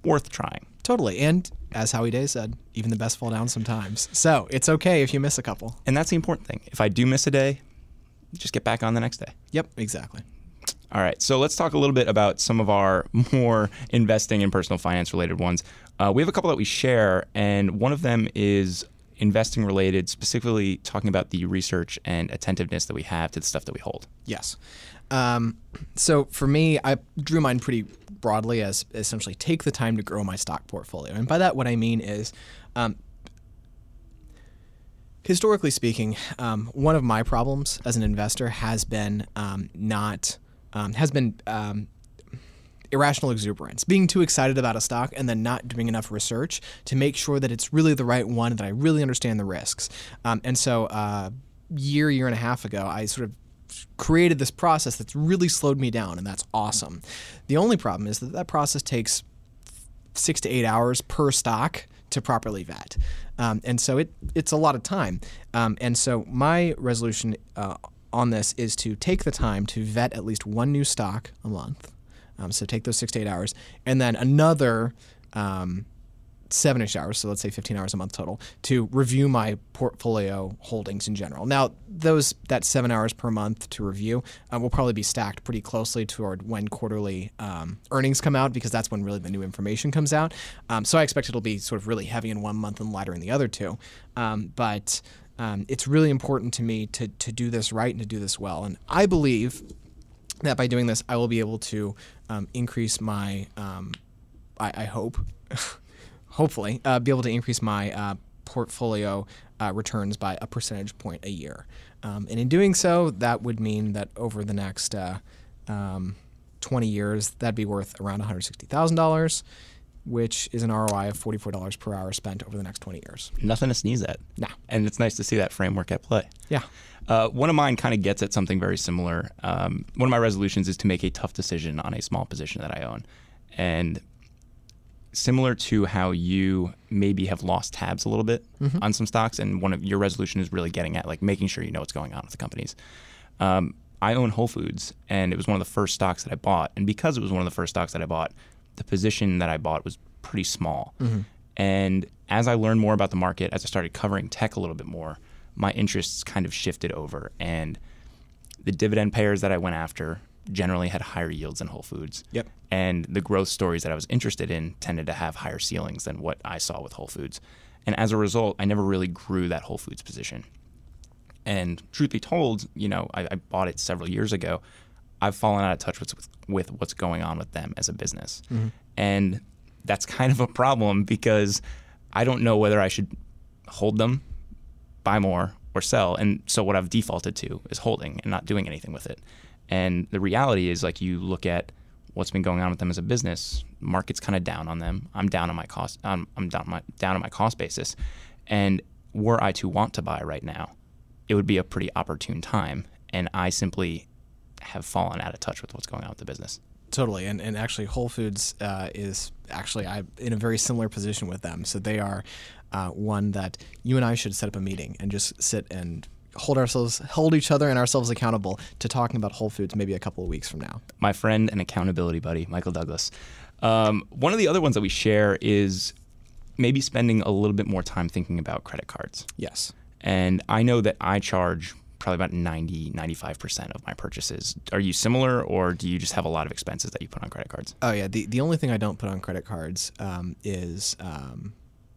worth 0.03 0.29
trying. 0.29 0.65
Totally. 0.83 1.19
And 1.19 1.49
as 1.71 1.91
Howie 1.91 2.11
Day 2.11 2.27
said, 2.27 2.55
even 2.73 2.89
the 2.89 2.95
best 2.95 3.17
fall 3.17 3.31
down 3.31 3.47
sometimes. 3.47 4.07
So 4.11 4.47
it's 4.51 4.69
okay 4.69 5.01
if 5.01 5.13
you 5.13 5.19
miss 5.19 5.37
a 5.37 5.43
couple. 5.43 5.75
And 5.85 5.95
that's 5.95 6.09
the 6.09 6.15
important 6.15 6.47
thing. 6.47 6.61
If 6.67 6.81
I 6.81 6.89
do 6.89 7.05
miss 7.05 7.25
a 7.27 7.31
day, 7.31 7.61
just 8.33 8.53
get 8.53 8.63
back 8.63 8.83
on 8.83 8.93
the 8.93 8.99
next 8.99 9.17
day. 9.17 9.33
Yep, 9.51 9.67
exactly. 9.77 10.21
All 10.95 11.01
right, 11.01 11.21
so 11.21 11.39
let's 11.39 11.57
talk 11.57 11.73
a 11.73 11.77
little 11.77 11.93
bit 11.93 12.07
about 12.07 12.39
some 12.39 12.61
of 12.61 12.69
our 12.69 13.05
more 13.33 13.69
investing 13.89 14.41
and 14.41 14.49
personal 14.49 14.77
finance 14.77 15.11
related 15.11 15.41
ones. 15.41 15.61
Uh, 15.99 16.09
we 16.15 16.21
have 16.21 16.29
a 16.29 16.31
couple 16.31 16.49
that 16.49 16.55
we 16.55 16.63
share, 16.63 17.25
and 17.35 17.81
one 17.81 17.91
of 17.91 18.01
them 18.01 18.29
is 18.33 18.85
investing 19.17 19.65
related, 19.65 20.07
specifically 20.07 20.77
talking 20.77 21.09
about 21.09 21.31
the 21.31 21.43
research 21.43 21.99
and 22.05 22.31
attentiveness 22.31 22.85
that 22.85 22.93
we 22.93 23.03
have 23.03 23.29
to 23.31 23.41
the 23.41 23.45
stuff 23.45 23.65
that 23.65 23.73
we 23.73 23.81
hold. 23.81 24.07
Yes. 24.23 24.55
Um, 25.11 25.57
so 25.95 26.25
for 26.31 26.47
me, 26.47 26.79
I 26.81 26.95
drew 27.19 27.41
mine 27.41 27.59
pretty 27.59 27.81
broadly 28.21 28.61
as 28.61 28.85
essentially 28.93 29.35
take 29.35 29.65
the 29.65 29.71
time 29.71 29.97
to 29.97 30.03
grow 30.03 30.23
my 30.23 30.37
stock 30.37 30.65
portfolio. 30.67 31.13
And 31.13 31.27
by 31.27 31.39
that, 31.39 31.57
what 31.57 31.67
I 31.67 31.75
mean 31.75 31.99
is, 31.99 32.31
um, 32.73 32.95
historically 35.25 35.71
speaking, 35.71 36.15
um, 36.39 36.67
one 36.73 36.95
of 36.95 37.03
my 37.03 37.21
problems 37.21 37.81
as 37.83 37.97
an 37.97 38.03
investor 38.03 38.47
has 38.47 38.85
been 38.85 39.27
um, 39.35 39.69
not 39.73 40.37
um, 40.75 40.93
has 40.93 41.09
been 41.09 41.33
um, 41.47 41.87
irrational 42.91 43.31
exuberance, 43.31 43.83
being 43.83 44.07
too 44.07 44.21
excited 44.21 44.57
about 44.57 44.75
a 44.75 44.81
stock 44.81 45.13
and 45.15 45.27
then 45.27 45.41
not 45.41 45.67
doing 45.67 45.87
enough 45.87 46.11
research 46.11 46.61
to 46.85 46.95
make 46.95 47.15
sure 47.15 47.39
that 47.39 47.51
it's 47.51 47.73
really 47.73 47.93
the 47.93 48.05
right 48.05 48.27
one, 48.27 48.55
that 48.55 48.65
I 48.65 48.69
really 48.69 49.01
understand 49.01 49.39
the 49.39 49.45
risks. 49.45 49.89
Um, 50.23 50.41
and 50.43 50.57
so, 50.57 50.85
uh, 50.85 51.31
year, 51.75 52.11
year 52.11 52.27
and 52.27 52.35
a 52.35 52.39
half 52.39 52.63
ago, 52.65 52.85
I 52.85 53.05
sort 53.05 53.29
of 53.29 53.35
created 53.97 54.37
this 54.39 54.51
process 54.51 54.95
that's 54.95 55.15
really 55.15 55.47
slowed 55.47 55.79
me 55.79 55.89
down, 55.89 56.17
and 56.17 56.27
that's 56.27 56.43
awesome. 56.53 57.01
The 57.47 57.57
only 57.57 57.77
problem 57.77 58.07
is 58.07 58.19
that 58.19 58.31
that 58.33 58.47
process 58.47 58.81
takes 58.81 59.23
six 60.13 60.39
to 60.41 60.49
eight 60.49 60.65
hours 60.65 61.01
per 61.01 61.31
stock 61.31 61.87
to 62.11 62.21
properly 62.21 62.63
vet. 62.63 62.97
Um, 63.37 63.59
and 63.65 63.81
so 63.81 63.97
it 63.97 64.13
it's 64.33 64.51
a 64.51 64.57
lot 64.57 64.75
of 64.75 64.83
time. 64.83 65.19
Um, 65.53 65.77
and 65.81 65.97
so 65.97 66.23
my 66.29 66.73
resolution 66.77 67.35
uh, 67.55 67.75
on 68.15 68.29
this 68.29 68.53
is 68.57 68.75
to 68.77 68.95
take 68.95 69.23
the 69.23 69.31
time 69.31 69.65
to 69.67 69.83
vet 69.83 70.13
at 70.13 70.25
least 70.25 70.45
one 70.45 70.71
new 70.71 70.83
stock 70.83 71.31
a 71.43 71.47
month. 71.47 71.91
Um, 72.39 72.51
so 72.51 72.65
take 72.65 72.83
those 72.83 72.97
six 72.97 73.11
to 73.13 73.19
eight 73.19 73.27
hours, 73.27 73.53
and 73.85 74.01
then 74.01 74.15
another 74.15 74.93
um, 75.33 75.85
seven-ish 76.49 76.95
hours, 76.95 77.17
so 77.17 77.27
let's 77.27 77.41
say 77.41 77.49
15 77.49 77.77
hours 77.77 77.93
a 77.93 77.97
month 77.97 78.13
total, 78.13 78.39
to 78.63 78.87
review 78.91 79.27
my 79.27 79.57
portfolio 79.73 80.55
holdings 80.59 81.07
in 81.07 81.15
general. 81.15 81.45
Now, 81.45 81.71
those 81.87 82.33
that 82.49 82.63
seven 82.63 82.91
hours 82.91 83.13
per 83.13 83.31
month 83.31 83.69
to 83.71 83.83
review 83.83 84.23
uh, 84.51 84.59
will 84.59 84.69
probably 84.69 84.93
be 84.93 85.03
stacked 85.03 85.43
pretty 85.43 85.61
closely 85.61 86.05
toward 86.05 86.47
when 86.47 86.67
quarterly 86.67 87.31
um, 87.39 87.79
earnings 87.91 88.21
come 88.21 88.35
out, 88.35 88.53
because 88.53 88.71
that's 88.71 88.91
when 88.91 89.03
really 89.03 89.19
the 89.19 89.29
new 89.29 89.43
information 89.43 89.91
comes 89.91 90.13
out. 90.13 90.33
Um, 90.69 90.85
so 90.85 90.97
I 90.97 91.03
expect 91.03 91.29
it'll 91.29 91.41
be 91.41 91.57
sort 91.57 91.81
of 91.81 91.87
really 91.87 92.05
heavy 92.05 92.29
in 92.29 92.41
one 92.41 92.55
month 92.55 92.79
and 92.79 92.91
lighter 92.91 93.13
in 93.13 93.21
the 93.21 93.31
other 93.31 93.47
two. 93.47 93.77
Um, 94.15 94.51
but 94.55 95.01
um, 95.37 95.65
it's 95.67 95.87
really 95.87 96.09
important 96.09 96.53
to 96.55 96.63
me 96.63 96.87
to 96.87 97.07
to 97.07 97.31
do 97.31 97.49
this 97.49 97.73
right 97.73 97.93
and 97.93 98.01
to 98.01 98.07
do 98.07 98.19
this 98.19 98.39
well. 98.39 98.63
And 98.63 98.77
I 98.87 99.05
believe 99.05 99.61
that 100.41 100.57
by 100.57 100.67
doing 100.67 100.87
this, 100.87 101.03
I 101.07 101.15
will 101.17 101.27
be 101.27 101.39
able 101.39 101.59
to 101.59 101.95
um, 102.29 102.47
increase 102.53 102.99
my, 102.99 103.47
um, 103.57 103.93
I, 104.59 104.71
I, 104.75 104.83
hope, 104.85 105.17
hopefully, 106.29 106.81
uh, 106.83 106.99
be 106.99 107.11
able 107.11 107.23
to 107.23 107.29
increase 107.29 107.61
my 107.61 107.91
uh, 107.91 108.15
portfolio 108.43 109.25
uh, 109.59 109.71
returns 109.73 110.17
by 110.17 110.37
a 110.41 110.47
percentage 110.47 110.97
point 110.97 111.23
a 111.23 111.29
year. 111.29 111.65
Um, 112.03 112.27
and 112.29 112.39
in 112.39 112.49
doing 112.49 112.73
so, 112.73 113.11
that 113.11 113.41
would 113.41 113.59
mean 113.59 113.93
that 113.93 114.09
over 114.17 114.43
the 114.43 114.53
next 114.53 114.93
uh, 114.93 115.19
um, 115.67 116.15
20 116.61 116.87
years, 116.87 117.31
that'd 117.39 117.55
be 117.55 117.65
worth 117.65 117.99
around 117.99 118.21
$160,000 118.21 119.43
which 120.05 120.49
is 120.51 120.63
an 120.63 120.71
ROI 120.71 121.09
of 121.09 121.19
$44 121.19 121.79
per 121.79 121.93
hour 121.93 122.13
spent 122.13 122.43
over 122.43 122.57
the 122.57 122.63
next 122.63 122.79
20 122.79 123.01
years. 123.07 123.31
Nothing 123.41 123.69
to 123.69 123.75
sneeze 123.75 124.03
at. 124.03 124.19
Nah. 124.37 124.47
And 124.69 124.85
it's 124.85 124.99
nice 124.99 125.15
to 125.15 125.23
see 125.23 125.37
that 125.37 125.51
framework 125.51 125.91
at 125.91 126.03
play. 126.03 126.29
Yeah. 126.49 126.63
Uh, 127.07 127.27
one 127.29 127.49
of 127.49 127.55
mine 127.55 127.75
kind 127.75 127.93
of 127.93 128.01
gets 128.01 128.21
at 128.23 128.33
something 128.33 128.59
very 128.59 128.77
similar. 128.77 129.29
Um, 129.43 129.85
one 129.95 130.07
of 130.07 130.11
my 130.11 130.17
resolutions 130.17 130.67
is 130.67 130.77
to 130.77 130.87
make 130.87 131.03
a 131.03 131.09
tough 131.09 131.33
decision 131.33 131.79
on 131.79 131.93
a 131.93 132.01
small 132.01 132.25
position 132.25 132.61
that 132.61 132.77
I 132.77 132.83
own. 132.83 133.05
And 133.57 133.99
similar 135.13 135.55
to 135.55 135.85
how 135.85 136.11
you 136.11 136.73
maybe 136.89 137.25
have 137.25 137.43
lost 137.43 137.73
tabs 137.73 138.05
a 138.05 138.09
little 138.09 138.23
bit 138.23 138.45
mm-hmm. 138.59 138.77
on 138.81 138.93
some 138.93 139.05
stocks, 139.05 139.39
and 139.39 139.61
one 139.61 139.73
of 139.73 139.83
your 139.83 139.97
resolution 139.97 140.41
is 140.41 140.51
really 140.51 140.69
getting 140.69 140.97
at 140.97 141.05
like 141.05 141.21
making 141.21 141.47
sure 141.47 141.63
you 141.63 141.71
know 141.71 141.79
what's 141.79 141.93
going 141.93 142.13
on 142.13 142.21
with 142.23 142.31
the 142.31 142.37
companies. 142.37 142.75
Um, 143.39 143.75
I 144.01 144.13
own 144.13 144.29
Whole 144.31 144.47
Foods, 144.47 144.93
and 145.09 145.31
it 145.33 145.37
was 145.37 145.47
one 145.47 145.59
of 145.59 145.65
the 145.65 145.71
first 145.71 145.95
stocks 145.95 146.23
that 146.23 146.33
I 146.33 146.35
bought. 146.35 146.71
And 146.75 146.85
because 146.85 147.17
it 147.17 147.21
was 147.21 147.31
one 147.31 147.41
of 147.41 147.45
the 147.45 147.51
first 147.51 147.71
stocks 147.71 147.93
that 147.93 148.01
I 148.01 148.05
bought, 148.05 148.33
the 148.75 148.83
position 148.83 149.39
that 149.39 149.49
I 149.49 149.57
bought 149.57 149.85
was 149.85 149.97
pretty 150.21 150.43
small. 150.43 150.93
Mm-hmm. 150.99 151.21
And 151.57 152.05
as 152.29 152.47
I 152.47 152.55
learned 152.55 152.79
more 152.79 152.93
about 152.93 153.11
the 153.11 153.15
market, 153.15 153.53
as 153.53 153.63
I 153.63 153.67
started 153.67 153.93
covering 153.93 154.29
tech 154.29 154.55
a 154.55 154.59
little 154.59 154.75
bit 154.75 154.87
more, 154.87 155.17
my 155.55 155.71
interests 155.71 156.23
kind 156.23 156.45
of 156.45 156.53
shifted 156.53 156.91
over. 156.91 157.31
And 157.39 157.79
the 158.63 158.71
dividend 158.71 159.13
payers 159.13 159.41
that 159.41 159.51
I 159.51 159.57
went 159.57 159.75
after 159.75 160.19
generally 160.51 160.89
had 160.89 161.01
higher 161.01 161.29
yields 161.29 161.59
than 161.59 161.67
Whole 161.67 161.81
Foods. 161.81 162.23
Yep. 162.31 162.47
And 162.71 163.05
the 163.05 163.21
growth 163.21 163.47
stories 163.47 163.83
that 163.83 163.91
I 163.91 163.95
was 163.95 164.05
interested 164.09 164.51
in 164.51 164.75
tended 164.79 165.05
to 165.05 165.13
have 165.13 165.35
higher 165.35 165.59
ceilings 165.59 166.03
than 166.03 166.19
what 166.19 166.39
I 166.43 166.57
saw 166.57 166.81
with 166.81 166.93
Whole 166.93 167.07
Foods. 167.07 167.39
And 167.85 167.97
as 167.97 168.11
a 168.11 168.17
result, 168.17 168.55
I 168.59 168.65
never 168.65 168.83
really 168.83 169.07
grew 169.07 169.47
that 169.49 169.63
Whole 169.63 169.77
Foods 169.77 170.01
position. 170.01 170.43
And 171.45 171.81
truth 171.91 172.09
be 172.09 172.19
told, 172.19 172.67
you 172.73 172.89
know, 172.89 173.07
I, 173.13 173.27
I 173.31 173.35
bought 173.35 173.67
it 173.67 173.79
several 173.79 174.09
years 174.09 174.33
ago. 174.33 174.61
I've 175.21 175.35
fallen 175.35 175.63
out 175.63 175.71
of 175.71 175.79
touch 175.79 175.99
with, 175.99 176.13
with 176.47 176.71
what's 176.73 176.93
going 176.93 177.23
on 177.23 177.37
with 177.37 177.51
them 177.51 177.73
as 177.77 177.89
a 177.89 177.93
business. 177.93 178.41
Mm-hmm. 178.51 178.67
And 178.97 179.41
that's 179.85 180.05
kind 180.05 180.31
of 180.31 180.39
a 180.39 180.47
problem 180.47 181.03
because 181.03 181.61
I 182.13 182.23
don't 182.23 182.41
know 182.41 182.57
whether 182.57 182.79
I 182.79 182.87
should 182.87 183.11
hold 183.67 183.97
them, 183.97 184.21
buy 185.03 185.19
more, 185.19 185.53
or 185.73 185.81
sell. 185.81 186.15
And 186.15 186.41
so 186.47 186.63
what 186.63 186.75
I've 186.75 186.89
defaulted 186.89 187.35
to 187.37 187.61
is 187.69 187.79
holding 187.79 188.19
and 188.23 188.31
not 188.31 188.45
doing 188.45 188.67
anything 188.67 188.93
with 188.93 189.05
it. 189.07 189.19
And 189.69 190.07
the 190.11 190.19
reality 190.19 190.69
is 190.69 190.83
like 190.83 191.01
you 191.01 191.19
look 191.19 191.45
at 191.45 191.71
what's 192.13 192.31
been 192.31 192.41
going 192.41 192.61
on 192.61 192.69
with 192.69 192.79
them 192.79 192.89
as 192.89 192.97
a 192.97 193.01
business, 193.01 193.65
market's 193.81 194.19
kind 194.19 194.35
of 194.35 194.43
down 194.43 194.67
on 194.67 194.79
them. 194.79 195.09
I'm 195.13 195.27
down 195.27 195.49
on 195.49 195.55
my 195.55 195.65
cost 195.65 195.99
I'm, 196.03 196.27
I'm 196.37 196.49
down 196.49 196.65
my 196.67 196.81
down 196.97 197.15
on 197.15 197.21
my 197.21 197.29
cost 197.29 197.57
basis. 197.57 197.95
And 198.47 198.81
were 199.13 199.43
I 199.43 199.51
to 199.53 199.67
want 199.67 199.93
to 199.95 200.01
buy 200.01 200.21
right 200.23 200.43
now, 200.43 200.71
it 201.27 201.35
would 201.35 201.47
be 201.47 201.57
a 201.57 201.63
pretty 201.63 201.89
opportune 201.95 202.41
time. 202.41 202.85
And 203.09 203.29
I 203.33 203.49
simply 203.49 204.07
have 204.65 204.85
fallen 204.85 205.21
out 205.21 205.33
of 205.33 205.39
touch 205.39 205.61
with 205.61 205.73
what's 205.73 205.85
going 205.85 206.03
on 206.03 206.09
with 206.09 206.17
the 206.17 206.25
business. 206.25 206.59
Totally, 206.91 207.25
and 207.25 207.41
and 207.41 207.57
actually, 207.57 207.85
Whole 207.85 208.09
Foods 208.09 208.55
uh, 208.61 208.89
is 208.93 209.31
actually 209.49 209.85
I'm 209.87 210.07
in 210.17 210.33
a 210.33 210.37
very 210.37 210.57
similar 210.57 210.87
position 210.87 211.27
with 211.27 211.41
them. 211.41 211.65
So 211.65 211.79
they 211.79 211.99
are 211.99 212.23
uh, 212.71 212.89
one 212.89 213.31
that 213.31 213.57
you 213.83 213.95
and 213.95 214.05
I 214.05 214.15
should 214.15 214.35
set 214.35 214.47
up 214.47 214.55
a 214.55 214.61
meeting 214.61 214.95
and 214.99 215.11
just 215.11 215.41
sit 215.41 215.65
and 215.71 216.07
hold 216.35 216.57
ourselves, 216.57 216.99
hold 216.99 217.33
each 217.33 217.51
other 217.51 217.69
and 217.69 217.79
ourselves 217.79 218.09
accountable 218.09 218.59
to 218.79 218.87
talking 218.87 219.15
about 219.15 219.31
Whole 219.31 219.49
Foods 219.49 219.75
maybe 219.75 219.93
a 219.93 219.99
couple 219.99 220.23
of 220.23 220.29
weeks 220.29 220.49
from 220.49 220.61
now. 220.61 220.81
My 220.99 221.13
friend 221.13 221.49
and 221.49 221.61
accountability 221.61 222.19
buddy, 222.19 222.45
Michael 222.49 222.71
Douglass. 222.71 223.11
Um, 223.61 224.03
one 224.09 224.33
of 224.33 224.39
the 224.39 224.47
other 224.47 224.61
ones 224.61 224.75
that 224.75 224.81
we 224.81 224.89
share 224.89 225.37
is 225.41 225.93
maybe 226.57 226.81
spending 226.81 227.21
a 227.21 227.31
little 227.31 227.55
bit 227.55 227.67
more 227.67 227.83
time 227.83 228.09
thinking 228.09 228.39
about 228.39 228.63
credit 228.63 228.87
cards. 228.87 229.25
Yes. 229.37 229.73
And 230.01 230.41
I 230.49 230.63
know 230.63 230.81
that 230.81 230.97
I 231.01 231.19
charge 231.19 231.73
probably 232.05 232.23
about 232.23 232.33
90, 232.33 232.91
95% 232.91 233.71
of 233.71 233.85
my 233.87 233.95
purchases. 233.95 234.55
Are 234.71 234.79
you 234.79 234.93
similar 234.93 235.41
or 235.41 235.73
do 235.73 235.89
you 235.89 235.97
just 235.97 236.13
have 236.13 236.23
a 236.23 236.29
lot 236.29 236.45
of 236.45 236.51
expenses 236.51 236.91
that 236.91 237.01
you 237.01 237.07
put 237.07 237.23
on 237.23 237.31
credit 237.31 237.49
cards? 237.49 237.73
Oh, 237.81 237.91
yeah. 237.93 238.07
The, 238.07 238.27
the 238.27 238.41
only 238.41 238.57
thing 238.57 238.69
I 238.69 238.77
don't 238.77 238.99
put 238.99 239.09
on 239.09 239.19
credit 239.19 239.43
cards 239.43 239.91
um, 239.97 240.35
is 240.43 240.95
um, 240.99 241.53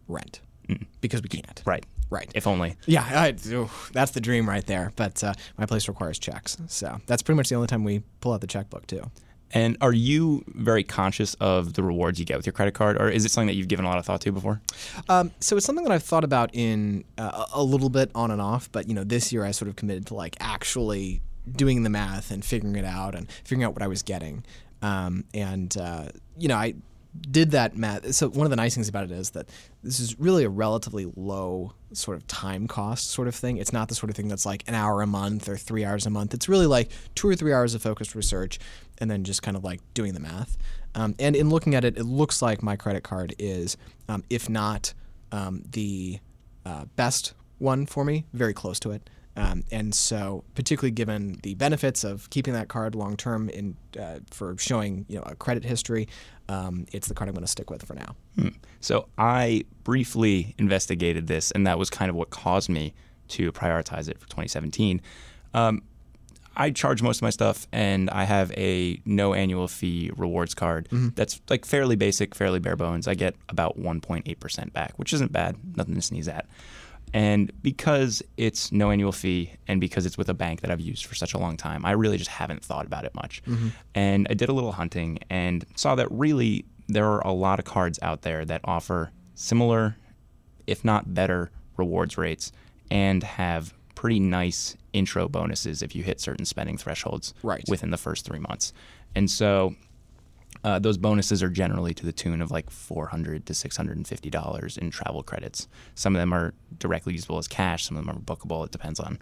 rent 0.09 0.41
mm. 0.67 0.87
because 1.03 1.21
we 1.21 1.29
can't. 1.29 1.63
Right. 1.67 1.85
Right. 2.09 2.33
If 2.35 2.47
only. 2.47 2.77
Yeah, 2.87 3.03
I, 3.03 3.37
ooh, 3.49 3.69
that's 3.93 4.13
the 4.13 4.21
dream 4.23 4.49
right 4.49 4.65
there. 4.65 4.93
But 4.97 5.23
uh, 5.23 5.35
my 5.59 5.67
place 5.67 5.89
requires 5.89 6.19
checks. 6.19 6.57
So 6.69 7.03
that's 7.07 7.23
pretty 7.23 7.37
much 7.37 7.51
the 7.51 7.57
only 7.57 7.69
time 7.69 7.85
we 7.85 8.03
pull 8.23 8.33
out 8.33 8.41
the 8.41 8.47
checkbook, 8.47 8.87
too. 8.87 9.11
And 9.53 9.77
are 9.81 9.93
you 9.93 10.45
very 10.49 10.85
conscious 10.85 11.35
of 11.35 11.75
the 11.75 11.83
rewards 11.83 12.19
you 12.19 12.25
get 12.25 12.37
with 12.37 12.47
your 12.47 12.53
credit 12.53 12.75
card, 12.75 13.01
or 13.01 13.09
is 13.09 13.25
it 13.25 13.31
something 13.31 13.47
that 13.47 13.55
you've 13.55 13.69
given 13.69 13.85
a 13.85 13.89
lot 13.89 13.99
of 13.99 14.05
thought 14.05 14.21
to 14.23 14.33
before? 14.33 14.61
Um, 15.09 15.31
so 15.41 15.57
it's 15.57 15.65
something 15.65 15.85
that 15.85 15.93
I've 15.93 16.03
thought 16.03 16.25
about 16.25 16.51
in 16.53 17.05
uh, 17.17 17.47
a 17.53 17.63
little 17.63 17.89
bit 17.89 18.11
on 18.15 18.31
and 18.31 18.41
off, 18.41 18.71
but 18.73 18.89
you 18.89 18.95
know, 18.95 19.05
this 19.05 19.33
year 19.33 19.45
I 19.45 19.53
sort 19.53 19.69
of 19.69 19.77
committed 19.77 20.07
to 20.09 20.15
like 20.15 20.37
actually 20.41 21.23
doing 21.51 21.83
the 21.83 21.91
math 21.91 22.31
and 22.31 22.45
figuring 22.45 22.77
it 22.77 22.85
out 22.85 23.15
and 23.15 23.31
figuring 23.45 23.65
out 23.65 23.73
what 23.73 23.83
I 23.83 23.87
was 23.87 24.03
getting. 24.03 24.45
Um, 24.83 25.25
and 25.35 25.75
uh, 25.77 26.09
you 26.37 26.49
know, 26.49 26.57
I 26.57 26.75
did 27.21 27.53
that 27.53 27.77
math. 27.77 28.15
So 28.15 28.29
one 28.29 28.47
of 28.47 28.51
the 28.51 28.57
nice 28.57 28.75
things 28.75 28.89
about 28.89 29.05
it 29.05 29.11
is 29.11 29.31
that 29.31 29.49
this 29.83 30.01
is 30.01 30.19
really 30.19 30.45
a 30.45 30.49
relatively 30.49 31.11
low 31.17 31.73
sort 31.93 32.17
of 32.17 32.27
time 32.27 32.67
cost 32.67 33.11
sort 33.11 33.29
of 33.29 33.35
thing. 33.35 33.57
It's 33.57 33.73
not 33.73 33.89
the 33.89 33.95
sort 33.95 34.11
of 34.11 34.17
thing 34.17 34.29
that's 34.29 34.47
like 34.47 34.65
an 34.67 34.75
hour 34.75 35.03
a 35.03 35.07
month 35.07 35.49
or 35.49 35.57
three 35.57 35.85
hours 35.85 36.07
a 36.07 36.11
month. 36.11 36.35
It's 36.35 36.49
really 36.49 36.67
like 36.67 36.91
two 37.15 37.29
or 37.29 37.35
three 37.35 37.53
hours 37.53 37.75
of 37.75 37.83
focused 37.83 38.15
research 38.15 38.59
and 38.99 39.11
then 39.11 39.25
just 39.25 39.43
kind 39.43 39.57
of 39.57 39.65
like 39.65 39.81
doing 39.95 40.15
the 40.15 40.21
math. 40.21 40.57
Um, 40.95 41.15
and 41.19 41.37
in 41.37 41.51
looking 41.51 41.75
at 41.75 41.85
it, 41.85 41.97
it 41.97 42.05
looks 42.05 42.43
like 42.43 42.63
my 42.63 42.77
credit 42.77 43.05
card 43.05 43.35
is, 43.39 43.77
um, 44.09 44.25
if 44.31 44.49
not 44.49 44.95
um, 45.33 45.63
the 45.71 46.19
uh, 46.65 46.87
best 46.97 47.35
one 47.59 47.87
for 47.87 48.05
me, 48.05 48.25
very 48.33 48.55
close 48.55 48.81
to 48.81 48.91
it. 48.91 49.09
Um, 49.39 49.63
and 49.71 49.95
so, 49.95 50.43
particularly 50.57 50.91
given 50.91 51.39
the 51.45 51.55
benefits 51.55 52.03
of 52.03 52.29
keeping 52.31 52.55
that 52.55 52.67
card 52.67 52.97
long 52.97 53.17
term 53.17 53.49
in 53.49 53.77
uh, 53.99 54.19
for 54.31 54.57
showing 54.59 55.07
you 55.09 55.17
know 55.17 55.23
a 55.27 55.37
credit 55.37 55.65
history, 55.65 56.09
um, 56.49 56.87
it's 56.93 57.07
the 57.07 57.15
card 57.15 57.29
I'm 57.29 57.35
going 57.35 57.45
to 57.45 57.51
stick 57.51 57.71
with 57.71 57.85
for 57.85 57.95
now. 57.95 58.17
Hmm. 58.35 58.49
So 58.81 59.09
I 59.17 59.65
briefly 59.85 60.57
investigated 60.59 61.29
this, 61.29 61.53
and 61.53 61.67
that 61.69 61.79
was 61.79 61.89
kind 61.89 62.11
of 62.11 62.17
what 62.17 62.31
caused 62.31 62.69
me 62.69 62.95
to 63.29 63.53
prioritize 63.53 64.09
it 64.09 64.19
for 64.19 64.27
2017. 64.27 65.01
Um, 65.55 65.83
I 66.57 66.71
charge 66.71 67.01
most 67.01 67.19
of 67.19 67.23
my 67.23 67.31
stuff, 67.31 67.69
and 67.73 68.11
I 68.11 68.25
have 68.25 68.51
a 68.53 69.01
no 69.05 69.35
annual 69.35 69.69
fee 69.69 70.11
rewards 70.17 70.53
card 70.55 70.89
mm-hmm. 70.89 71.11
that's 71.15 71.41
like 71.49 71.65
fairly 71.65 71.95
basic, 71.95 72.35
fairly 72.35 72.59
bare 72.59 72.75
bones. 72.75 73.07
I 73.07 73.15
get 73.15 73.37
about 73.49 73.79
1.8% 73.79 74.73
back, 74.73 74.95
which 74.97 75.13
isn't 75.13 75.31
bad, 75.31 75.57
nothing 75.77 75.95
to 75.95 76.03
sneeze 76.03 76.27
at. 76.27 76.47
And 77.15 77.53
because 77.63 78.23
it's 78.37 78.71
no 78.73 78.91
annual 78.91 79.13
fee 79.13 79.53
and 79.67 79.81
because 79.81 80.07
it's 80.07 80.19
with 80.19 80.29
a 80.29 80.35
bank 80.35 80.61
that 80.61 80.71
I've 80.71 80.81
used 80.81 81.07
for 81.07 81.15
such 81.15 81.35
a 81.35 81.39
long 81.39 81.57
time, 81.57 81.85
I 81.85 81.93
really 81.93 82.19
just 82.19 82.31
haven't 82.31 82.65
thought 82.65 82.87
about 82.87 83.05
it 83.05 83.15
much. 83.15 83.43
Mm-hmm. 83.45 83.69
And 83.95 84.27
I 84.31 84.35
did 84.35 84.49
a 84.49 84.53
little 84.53 84.73
hunting 84.73 85.19
and 85.31 85.65
saw 85.77 85.95
that 85.95 86.11
really 86.11 86.65
there 86.89 87.07
are 87.07 87.21
a 87.21 87.33
lot 87.33 87.59
of 87.59 87.65
cards 87.65 87.99
out 88.03 88.23
there 88.23 88.45
that 88.45 88.61
offer 88.65 89.11
similar, 89.35 89.97
if 90.67 90.85
not 90.85 91.15
better, 91.15 91.51
rewards 91.77 92.19
rates 92.19 92.53
and 92.91 93.23
have 93.23 93.75
pretty 93.95 94.21
nice 94.21 94.77
intro 94.93 95.29
bonuses 95.29 95.83
if 95.83 95.95
you 95.95 96.03
hit 96.03 96.21
certain 96.21 96.45
spending 96.45 96.77
thresholds 96.77 97.35
right. 97.43 97.65
within 97.69 97.91
the 97.91 97.97
first 97.97 98.25
three 98.25 98.39
months. 98.39 98.73
And 99.15 99.31
so 99.31 99.75
uh, 100.65 100.79
those 100.79 100.99
bonuses 100.99 101.43
are 101.43 101.51
generally 101.51 101.95
to 101.95 102.05
the 102.05 102.13
tune 102.13 102.43
of 102.43 102.51
like 102.51 102.71
400 102.71 103.47
to 103.47 103.55
650 103.55 104.31
dollars 104.31 104.77
in 104.77 104.91
travel 104.91 105.23
credits. 105.23 105.69
Some 105.95 106.15
of 106.15 106.21
them 106.21 106.33
are 106.33 106.55
directly 106.79 107.13
usable 107.15 107.39
as 107.39 107.49
cash. 107.49 107.85
Some 107.87 107.97
of 107.97 108.05
them 108.05 108.17
are 108.17 108.21
bookable. 108.21 108.65
It 108.65 108.73
depends 108.73 109.01
on 109.01 109.19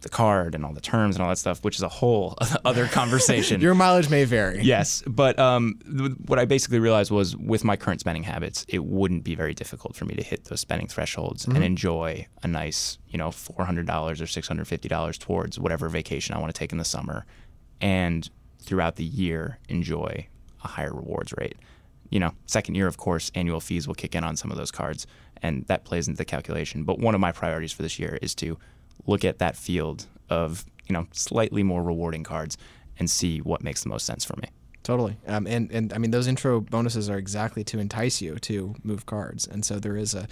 the 0.00 0.08
card 0.08 0.54
and 0.54 0.64
all 0.64 0.72
the 0.72 0.80
terms 0.80 1.16
and 1.16 1.22
all 1.22 1.28
that 1.28 1.38
stuff, 1.38 1.64
which 1.64 1.76
is 1.76 1.82
a 1.82 1.88
whole 1.88 2.36
other 2.64 2.86
conversation. 2.86 3.60
Your 3.60 3.74
mileage 3.74 4.08
may 4.08 4.24
vary. 4.24 4.62
Yes, 4.62 5.02
but 5.06 5.38
um, 5.38 5.78
th- 5.84 6.12
what 6.26 6.38
I 6.38 6.44
basically 6.44 6.78
realized 6.78 7.10
was 7.10 7.36
with 7.36 7.64
my 7.64 7.76
current 7.76 8.00
spending 8.00 8.22
habits, 8.22 8.64
it 8.68 8.84
wouldn't 8.84 9.24
be 9.24 9.34
very 9.34 9.54
difficult 9.54 9.96
for 9.96 10.04
me 10.04 10.14
to 10.14 10.22
hit 10.22 10.44
those 10.44 10.60
spending 10.60 10.86
thresholds 10.86 11.46
mm-hmm. 11.46 11.56
and 11.56 11.64
enjoy 11.64 12.26
a 12.42 12.48
nice, 12.48 12.98
you 13.08 13.18
know, 13.18 13.30
four 13.30 13.64
hundred 13.64 13.86
dollars 13.86 14.20
or 14.20 14.26
six 14.26 14.46
hundred 14.46 14.68
fifty 14.68 14.88
dollars 14.88 15.18
towards 15.18 15.58
whatever 15.58 15.88
vacation 15.88 16.34
I 16.34 16.38
want 16.38 16.54
to 16.54 16.58
take 16.58 16.72
in 16.72 16.78
the 16.78 16.84
summer, 16.84 17.26
and 17.80 18.28
throughout 18.60 18.96
the 18.96 19.04
year 19.04 19.58
enjoy 19.68 20.28
higher 20.68 20.92
rewards 20.92 21.32
rate. 21.38 21.56
You 22.10 22.20
know, 22.20 22.32
second 22.46 22.74
year, 22.74 22.86
of 22.86 22.96
course, 22.96 23.30
annual 23.34 23.60
fees 23.60 23.86
will 23.86 23.94
kick 23.94 24.14
in 24.14 24.24
on 24.24 24.36
some 24.36 24.50
of 24.50 24.56
those 24.56 24.70
cards, 24.70 25.06
and 25.42 25.66
that 25.66 25.84
plays 25.84 26.08
into 26.08 26.18
the 26.18 26.24
calculation. 26.24 26.84
But 26.84 26.98
one 26.98 27.14
of 27.14 27.20
my 27.20 27.32
priorities 27.32 27.72
for 27.72 27.82
this 27.82 27.98
year 27.98 28.18
is 28.22 28.34
to 28.36 28.58
look 29.06 29.24
at 29.24 29.38
that 29.38 29.56
field 29.56 30.06
of 30.30 30.64
you 30.86 30.92
know 30.92 31.06
slightly 31.12 31.62
more 31.62 31.82
rewarding 31.82 32.24
cards 32.24 32.56
and 32.98 33.10
see 33.10 33.38
what 33.38 33.62
makes 33.62 33.82
the 33.82 33.88
most 33.88 34.06
sense 34.06 34.24
for 34.24 34.36
me. 34.36 34.48
Totally, 34.88 35.18
um, 35.26 35.46
and 35.46 35.70
and 35.70 35.92
I 35.92 35.98
mean 35.98 36.12
those 36.12 36.26
intro 36.26 36.62
bonuses 36.62 37.10
are 37.10 37.18
exactly 37.18 37.62
to 37.64 37.78
entice 37.78 38.22
you 38.22 38.36
to 38.36 38.74
move 38.82 39.04
cards, 39.04 39.46
and 39.46 39.62
so 39.62 39.78
there 39.78 39.98
is 39.98 40.14
a 40.14 40.26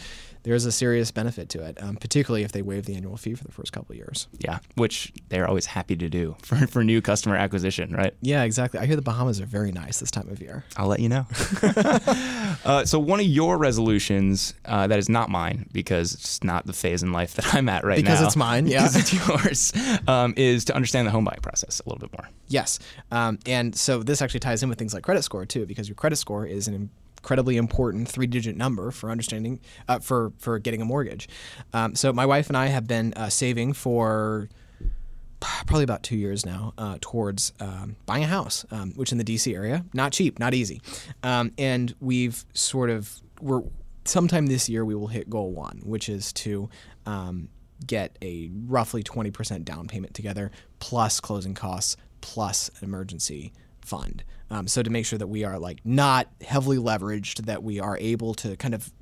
there 0.46 0.54
is 0.54 0.64
a 0.64 0.70
serious 0.70 1.10
benefit 1.10 1.48
to 1.48 1.62
it, 1.64 1.76
um, 1.82 1.96
particularly 1.96 2.44
if 2.44 2.52
they 2.52 2.62
waive 2.62 2.86
the 2.86 2.94
annual 2.94 3.16
fee 3.16 3.34
for 3.34 3.42
the 3.42 3.50
first 3.50 3.72
couple 3.72 3.92
of 3.92 3.96
years. 3.96 4.28
Yeah, 4.38 4.60
which 4.76 5.12
they're 5.28 5.48
always 5.48 5.66
happy 5.66 5.96
to 5.96 6.08
do 6.08 6.36
for, 6.42 6.68
for 6.68 6.84
new 6.84 7.02
customer 7.02 7.34
acquisition, 7.34 7.92
right? 7.92 8.14
Yeah, 8.20 8.44
exactly. 8.44 8.78
I 8.78 8.86
hear 8.86 8.94
the 8.94 9.02
Bahamas 9.02 9.40
are 9.40 9.46
very 9.46 9.72
nice 9.72 9.98
this 9.98 10.12
time 10.12 10.28
of 10.28 10.40
year. 10.40 10.64
I'll 10.76 10.86
let 10.86 11.00
you 11.00 11.08
know. 11.08 11.26
uh, 12.64 12.84
so 12.84 13.00
one 13.00 13.18
of 13.18 13.26
your 13.26 13.58
resolutions 13.58 14.54
uh, 14.66 14.86
that 14.86 15.00
is 15.00 15.08
not 15.08 15.30
mine 15.30 15.68
because 15.72 16.14
it's 16.14 16.44
not 16.44 16.64
the 16.64 16.72
phase 16.72 17.02
in 17.02 17.10
life 17.10 17.34
that 17.34 17.52
I'm 17.52 17.68
at 17.68 17.84
right 17.84 17.96
because 17.96 18.08
now. 18.08 18.14
Because 18.14 18.26
it's 18.28 18.36
mine, 18.36 18.66
yeah. 18.68 18.86
Because 18.86 18.96
it's 18.96 19.28
yours. 19.28 19.72
Um, 20.06 20.32
is 20.36 20.64
to 20.66 20.76
understand 20.76 21.08
the 21.08 21.10
home 21.10 21.24
buying 21.24 21.40
process 21.42 21.80
a 21.84 21.88
little 21.88 22.08
bit 22.08 22.16
more. 22.16 22.30
Yes, 22.46 22.78
um, 23.10 23.40
and 23.46 23.74
so 23.74 24.04
this 24.04 24.22
actually 24.22 24.38
ties 24.46 24.62
in 24.62 24.68
with 24.68 24.78
things 24.78 24.94
like 24.94 25.02
credit 25.02 25.22
score 25.22 25.44
too, 25.44 25.66
because 25.66 25.88
your 25.88 25.96
credit 25.96 26.16
score 26.16 26.46
is 26.46 26.68
an 26.68 26.90
incredibly 27.18 27.56
important 27.56 28.08
three-digit 28.08 28.56
number 28.56 28.90
for 28.92 29.10
understanding 29.10 29.60
uh, 29.88 29.98
for 29.98 30.32
for 30.38 30.58
getting 30.58 30.80
a 30.80 30.84
mortgage. 30.84 31.28
Um, 31.72 31.94
so 31.94 32.12
my 32.12 32.26
wife 32.26 32.48
and 32.48 32.56
I 32.56 32.66
have 32.66 32.86
been 32.86 33.12
uh, 33.14 33.28
saving 33.28 33.72
for 33.72 34.48
probably 35.40 35.84
about 35.84 36.02
two 36.02 36.16
years 36.16 36.46
now 36.46 36.72
uh, 36.78 36.98
towards 37.00 37.52
um, 37.60 37.96
buying 38.06 38.22
a 38.22 38.28
house, 38.28 38.64
um, 38.70 38.92
which 38.92 39.12
in 39.12 39.18
the 39.18 39.24
DC 39.24 39.52
area, 39.52 39.84
not 39.92 40.12
cheap, 40.12 40.38
not 40.38 40.54
easy, 40.54 40.80
um, 41.22 41.52
and 41.58 41.94
we've 42.00 42.44
sort 42.54 42.90
of 42.90 43.20
we're 43.40 43.62
sometime 44.04 44.46
this 44.46 44.68
year 44.68 44.84
we 44.84 44.94
will 44.94 45.08
hit 45.08 45.28
goal 45.28 45.50
one, 45.50 45.80
which 45.84 46.08
is 46.08 46.32
to 46.32 46.70
um, 47.04 47.48
get 47.84 48.16
a 48.22 48.48
roughly 48.66 49.02
20% 49.02 49.64
down 49.64 49.88
payment 49.88 50.14
together 50.14 50.50
plus 50.78 51.20
closing 51.20 51.54
costs 51.54 51.96
plus 52.20 52.70
an 52.78 52.84
emergency 52.84 53.52
fund. 53.86 54.24
Um, 54.50 54.68
so 54.68 54.82
to 54.82 54.90
make 54.90 55.06
sure 55.06 55.18
that 55.18 55.26
we 55.26 55.44
are 55.44 55.58
like 55.58 55.80
not 55.84 56.28
heavily 56.40 56.78
leveraged, 56.78 57.46
that 57.46 57.62
we 57.62 57.80
are 57.80 57.96
able 57.98 58.34
to 58.34 58.56
kind 58.56 58.74
of 58.74 58.92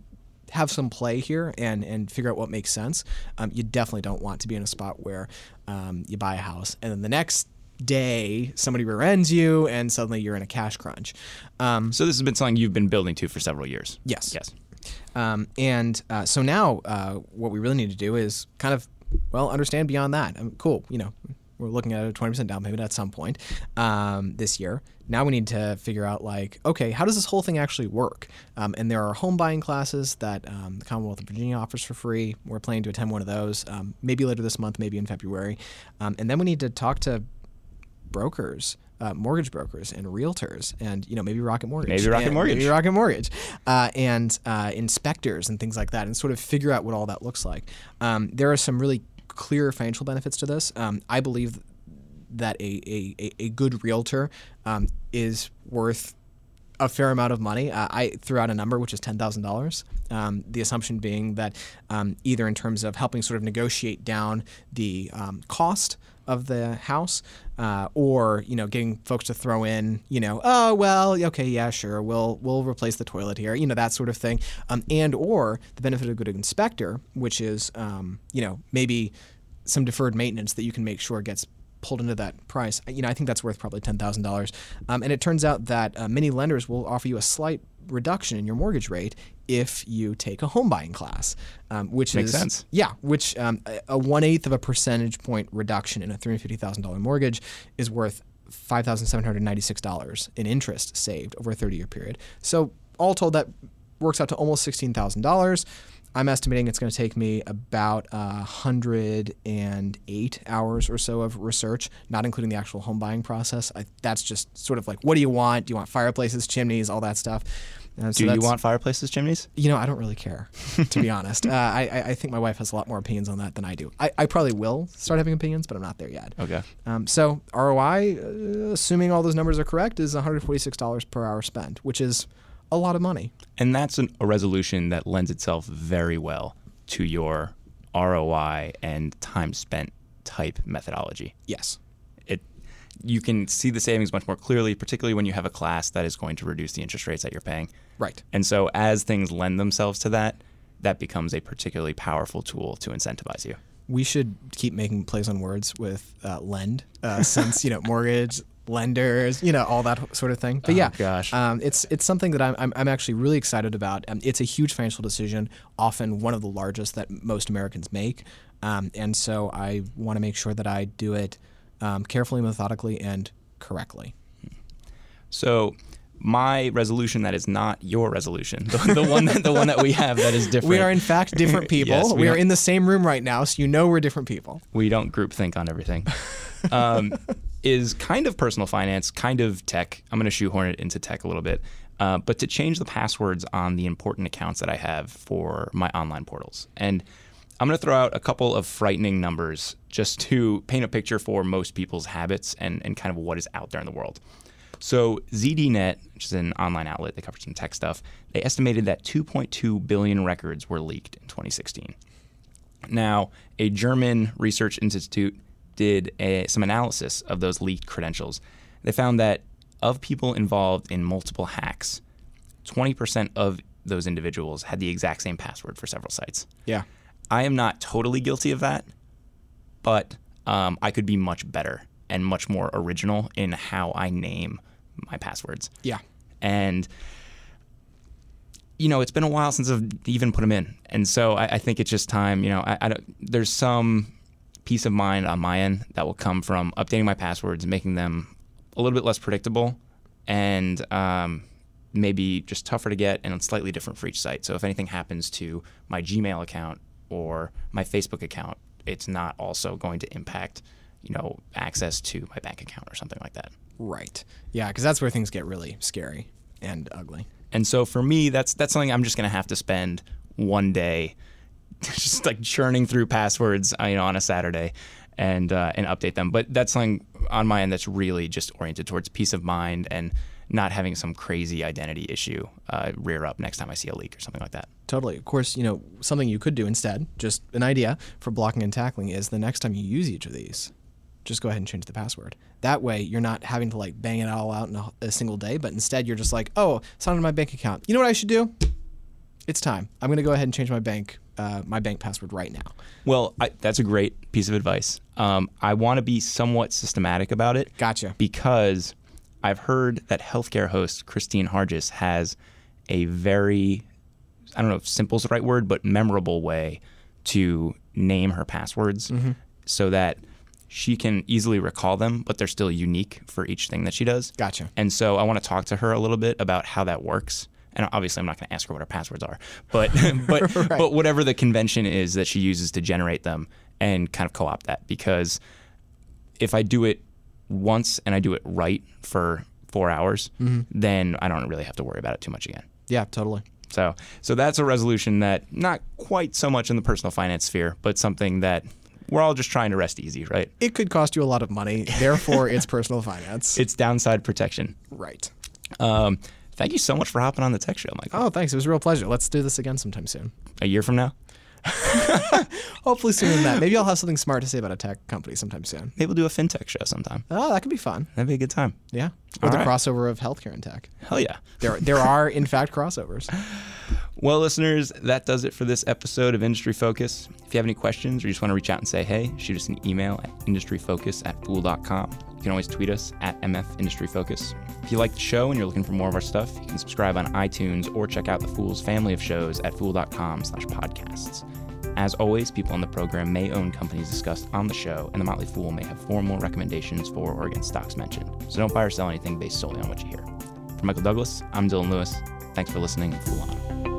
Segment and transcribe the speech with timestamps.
[0.50, 3.04] have some play here and and figure out what makes sense.
[3.38, 5.28] Um, you definitely don't want to be in a spot where
[5.66, 7.48] um, you buy a house and then the next
[7.84, 11.14] day somebody rear ends you and suddenly you're in a cash crunch.
[11.58, 13.98] Um, so this has been something you've been building to for several years.
[14.04, 14.32] Yes.
[14.32, 14.54] Yes.
[15.14, 18.86] Um, and uh, so now uh, what we really need to do is kind of
[19.32, 20.38] well understand beyond that.
[20.38, 21.12] Um, cool, you know,
[21.58, 23.38] we're looking at a 20% down payment at some point
[23.76, 24.82] um, this year.
[25.06, 28.28] Now we need to figure out, like, okay, how does this whole thing actually work?
[28.56, 31.94] Um, and there are home buying classes that um, the Commonwealth of Virginia offers for
[31.94, 32.36] free.
[32.46, 35.58] We're planning to attend one of those, um, maybe later this month, maybe in February.
[36.00, 37.22] Um, and then we need to talk to
[38.10, 38.76] brokers.
[39.00, 42.68] Uh, mortgage brokers and realtors, and you know maybe Rocket Mortgage, maybe Rocket Mortgage, maybe
[42.68, 43.28] Rocket Mortgage,
[43.66, 47.04] uh, and uh, inspectors and things like that, and sort of figure out what all
[47.06, 47.64] that looks like.
[48.00, 49.02] Um, there are some really
[49.34, 50.72] clear financial benefits to this.
[50.76, 51.58] Um, I believe
[52.30, 54.30] that a, a, a good realtor
[54.64, 56.14] um, is worth
[56.80, 57.70] a fair amount of money.
[57.70, 59.84] Uh, I threw out a number which is ten thousand um, dollars.
[60.50, 61.56] The assumption being that
[61.90, 64.42] um, either in terms of helping sort of negotiate down
[64.72, 67.22] the um, cost of the house,
[67.58, 71.70] uh, or you know, getting folks to throw in, you know, oh well, okay, yeah,
[71.70, 75.14] sure, we'll we'll replace the toilet here, you know, that sort of thing, um, and
[75.14, 79.12] or the benefit of a good inspector, which is um, you know maybe
[79.64, 81.46] some deferred maintenance that you can make sure gets
[81.84, 84.52] pulled into that price, you know, I think that's worth probably ten thousand um, dollars.
[84.88, 88.46] And it turns out that uh, many lenders will offer you a slight reduction in
[88.46, 89.14] your mortgage rate
[89.46, 91.36] if you take a home buying class,
[91.70, 92.64] um, which makes is sense.
[92.70, 96.42] Yeah, which um, a one eighth of a percentage point reduction in a three hundred
[96.42, 97.42] fifty thousand dollar mortgage
[97.76, 101.76] is worth five thousand seven hundred ninety six dollars in interest saved over a thirty
[101.76, 102.16] year period.
[102.40, 103.48] So all told, that
[104.00, 105.66] works out to almost sixteen thousand dollars.
[106.14, 111.90] I'm estimating it's going to take me about uh, 108 hours or so of research,
[112.08, 113.72] not including the actual home buying process.
[113.74, 115.66] I, that's just sort of like, what do you want?
[115.66, 117.42] Do you want fireplaces, chimneys, all that stuff?
[118.00, 119.46] Uh, so do you want fireplaces, chimneys?
[119.54, 120.50] You know, I don't really care,
[120.90, 121.46] to be honest.
[121.54, 123.74] Uh, I, I think my wife has a lot more opinions on that than I
[123.74, 123.92] do.
[124.00, 126.34] I, I probably will start having opinions, but I'm not there yet.
[126.40, 126.62] Okay.
[126.84, 131.84] Um, so ROI, uh, assuming all those numbers are correct, is $146 per hour spent,
[131.84, 132.26] which is
[132.70, 133.32] a lot of money.
[133.58, 136.56] And that's an, a resolution that lends itself very well
[136.88, 137.54] to your
[137.94, 139.92] ROI and time spent
[140.24, 141.34] type methodology.
[141.46, 141.78] Yes.
[142.26, 142.40] It
[143.02, 146.04] you can see the savings much more clearly, particularly when you have a class that
[146.04, 147.70] is going to reduce the interest rates that you're paying.
[147.98, 148.22] Right.
[148.32, 150.42] And so as things lend themselves to that,
[150.80, 153.54] that becomes a particularly powerful tool to incentivize you.
[153.88, 158.40] We should keep making plays on words with uh, lend, uh, since you know mortgage,
[158.68, 160.60] lenders, you know, all that sort of thing.
[160.60, 161.32] But oh, yeah, gosh.
[161.32, 164.04] Um, it's it's something that I'm, I'm, I'm actually really excited about.
[164.08, 165.48] Um, it's a huge financial decision,
[165.78, 168.24] often one of the largest that most Americans make,
[168.62, 171.38] um, and so I want to make sure that I do it
[171.80, 174.14] um, carefully, methodically, and correctly.
[175.30, 175.74] So.
[176.26, 179.92] My resolution that is not your resolution, the, the one that the one that we
[179.92, 180.70] have that is different.
[180.70, 181.96] We are in fact different people.
[181.96, 184.26] yes, we, we are in the same room right now, so you know we're different
[184.26, 184.62] people.
[184.72, 186.06] We don't group think on everything.
[187.64, 190.02] Is kind of personal finance, kind of tech.
[190.12, 191.62] I'm going to shoehorn it into tech a little bit.
[191.98, 195.88] Uh, but to change the passwords on the important accounts that I have for my
[195.94, 196.68] online portals.
[196.76, 197.02] And
[197.60, 201.18] I'm going to throw out a couple of frightening numbers just to paint a picture
[201.18, 204.20] for most people's habits and, and kind of what is out there in the world.
[204.80, 209.04] So, ZDNet, which is an online outlet that covers some tech stuff, they estimated that
[209.04, 211.94] 2.2 billion records were leaked in 2016.
[212.90, 215.38] Now, a German research institute
[215.76, 218.40] did a, some analysis of those leaked credentials.
[218.82, 219.42] They found that
[219.82, 222.00] of people involved in multiple hacks,
[222.64, 226.46] 20% of those individuals had the exact same password for several sites.
[226.64, 226.82] Yeah.
[227.30, 228.84] I am not totally guilty of that,
[229.82, 234.60] but um, I could be much better and much more original in how I name
[235.10, 235.70] my passwords.
[235.82, 235.98] Yeah.
[236.40, 236.86] And
[238.78, 241.44] you know, it's been a while since I've even put them in, and so I,
[241.44, 242.42] I think it's just time.
[242.42, 244.12] You know, I, I there's some
[244.64, 248.36] peace of mind on my end that will come from updating my passwords, making them
[248.76, 249.78] a little bit less predictable,
[250.26, 251.44] and um,
[251.92, 254.44] maybe just tougher to get and slightly different for each site.
[254.44, 259.76] So if anything happens to my Gmail account or my Facebook account, it's not also
[259.76, 260.62] going to impact,
[261.02, 263.52] you know, access to my bank account or something like that.
[263.78, 264.24] Right.
[264.52, 266.28] Yeah, because that's where things get really scary
[266.60, 267.26] and ugly.
[267.52, 270.02] And so for me, that's that's something I'm just going to have to spend
[270.36, 271.14] one day
[271.82, 274.72] just like churning through passwords, uh, you know, on a Saturday
[275.18, 276.30] and uh, and update them.
[276.30, 280.12] But that's something on my end that's really just oriented towards peace of mind and
[280.48, 284.16] not having some crazy identity issue uh, rear up next time I see a leak
[284.16, 284.68] or something like that.
[284.86, 285.16] Totally.
[285.16, 288.72] Of course, you know, something you could do instead, just an idea for blocking and
[288.72, 290.72] tackling is the next time you use each of these,
[291.24, 292.36] just go ahead and change the password.
[292.60, 295.36] That way, you're not having to like bang it all out in a, a single
[295.36, 297.84] day, but instead you're just like, oh, it's not in my bank account.
[297.86, 298.52] You know what I should do?
[299.46, 299.88] It's time.
[300.00, 302.72] I'm going to go ahead and change my bank uh, my bank password right now.
[303.04, 305.00] Well, I, that's a great piece of advice.
[305.16, 307.70] Um, I want to be somewhat systematic about it.
[307.78, 308.14] Gotcha.
[308.18, 308.94] Because
[309.42, 312.36] I've heard that healthcare host Kristine Harjes has
[312.88, 313.82] a very,
[314.56, 316.80] I don't know if simple is the right word, but memorable way
[317.24, 319.32] to name her passwords mm-hmm.
[319.64, 320.18] so that
[320.68, 324.32] she can easily recall them, but they're still unique for each thing that she does.
[324.32, 324.70] Gotcha.
[324.76, 327.48] And so I want to talk to her a little bit about how that works
[327.74, 329.38] and obviously I'm not going to ask her what her passwords are,
[329.70, 329.90] but
[330.26, 330.68] but right.
[330.68, 333.48] but whatever the convention is that she uses to generate them,
[333.80, 335.40] and kind of co-opt that because
[336.40, 337.02] if I do it
[337.48, 340.62] once and I do it right for four hours, mm-hmm.
[340.70, 342.62] then I don't really have to worry about it too much again.
[342.88, 343.42] Yeah, totally.
[343.70, 347.76] So so that's a resolution that not quite so much in the personal finance sphere,
[347.82, 348.64] but something that
[349.10, 350.50] we're all just trying to rest easy, right?
[350.60, 353.58] It could cost you a lot of money, therefore it's personal finance.
[353.64, 354.76] It's downside protection.
[354.90, 355.30] Right.
[355.80, 356.18] Um,
[356.56, 358.24] Thank you so much for hopping on the tech show, Michael.
[358.26, 358.52] Oh, thanks.
[358.52, 359.06] It was a real pleasure.
[359.06, 360.32] Let's do this again sometime soon.
[360.62, 361.14] A year from now?
[362.84, 363.60] Hopefully sooner than that.
[363.60, 365.92] Maybe I'll have something smart to say about a tech company sometime soon.
[365.96, 367.24] Maybe we'll do a fintech show sometime.
[367.30, 368.06] Oh, that could be fun.
[368.14, 368.74] That'd be a good time.
[368.92, 369.08] Yeah.
[369.42, 369.66] Or All the right.
[369.66, 370.90] crossover of healthcare and tech.
[371.00, 371.38] Hell yeah.
[371.60, 373.34] There, there are, in fact, crossovers.
[374.16, 377.28] Well, listeners, that does it for this episode of Industry Focus.
[377.46, 379.32] If you have any questions or you just want to reach out and say hey,
[379.38, 382.10] shoot us an email at industryfocus at fool.com
[382.44, 384.54] can always tweet us at MF Industry Focus.
[384.82, 386.78] If you like the show and you're looking for more of our stuff, you can
[386.78, 391.44] subscribe on iTunes or check out the Fool's family of shows at fool.com slash podcasts.
[391.96, 395.24] As always, people on the program may own companies discussed on the show, and the
[395.24, 398.30] Motley Fool may have formal recommendations for or against stocks mentioned.
[398.48, 400.24] So don't buy or sell anything based solely on what you hear.
[400.78, 402.14] For Michael Douglass, I'm Dylan Lewis.
[402.54, 403.93] Thanks for listening and Fool On.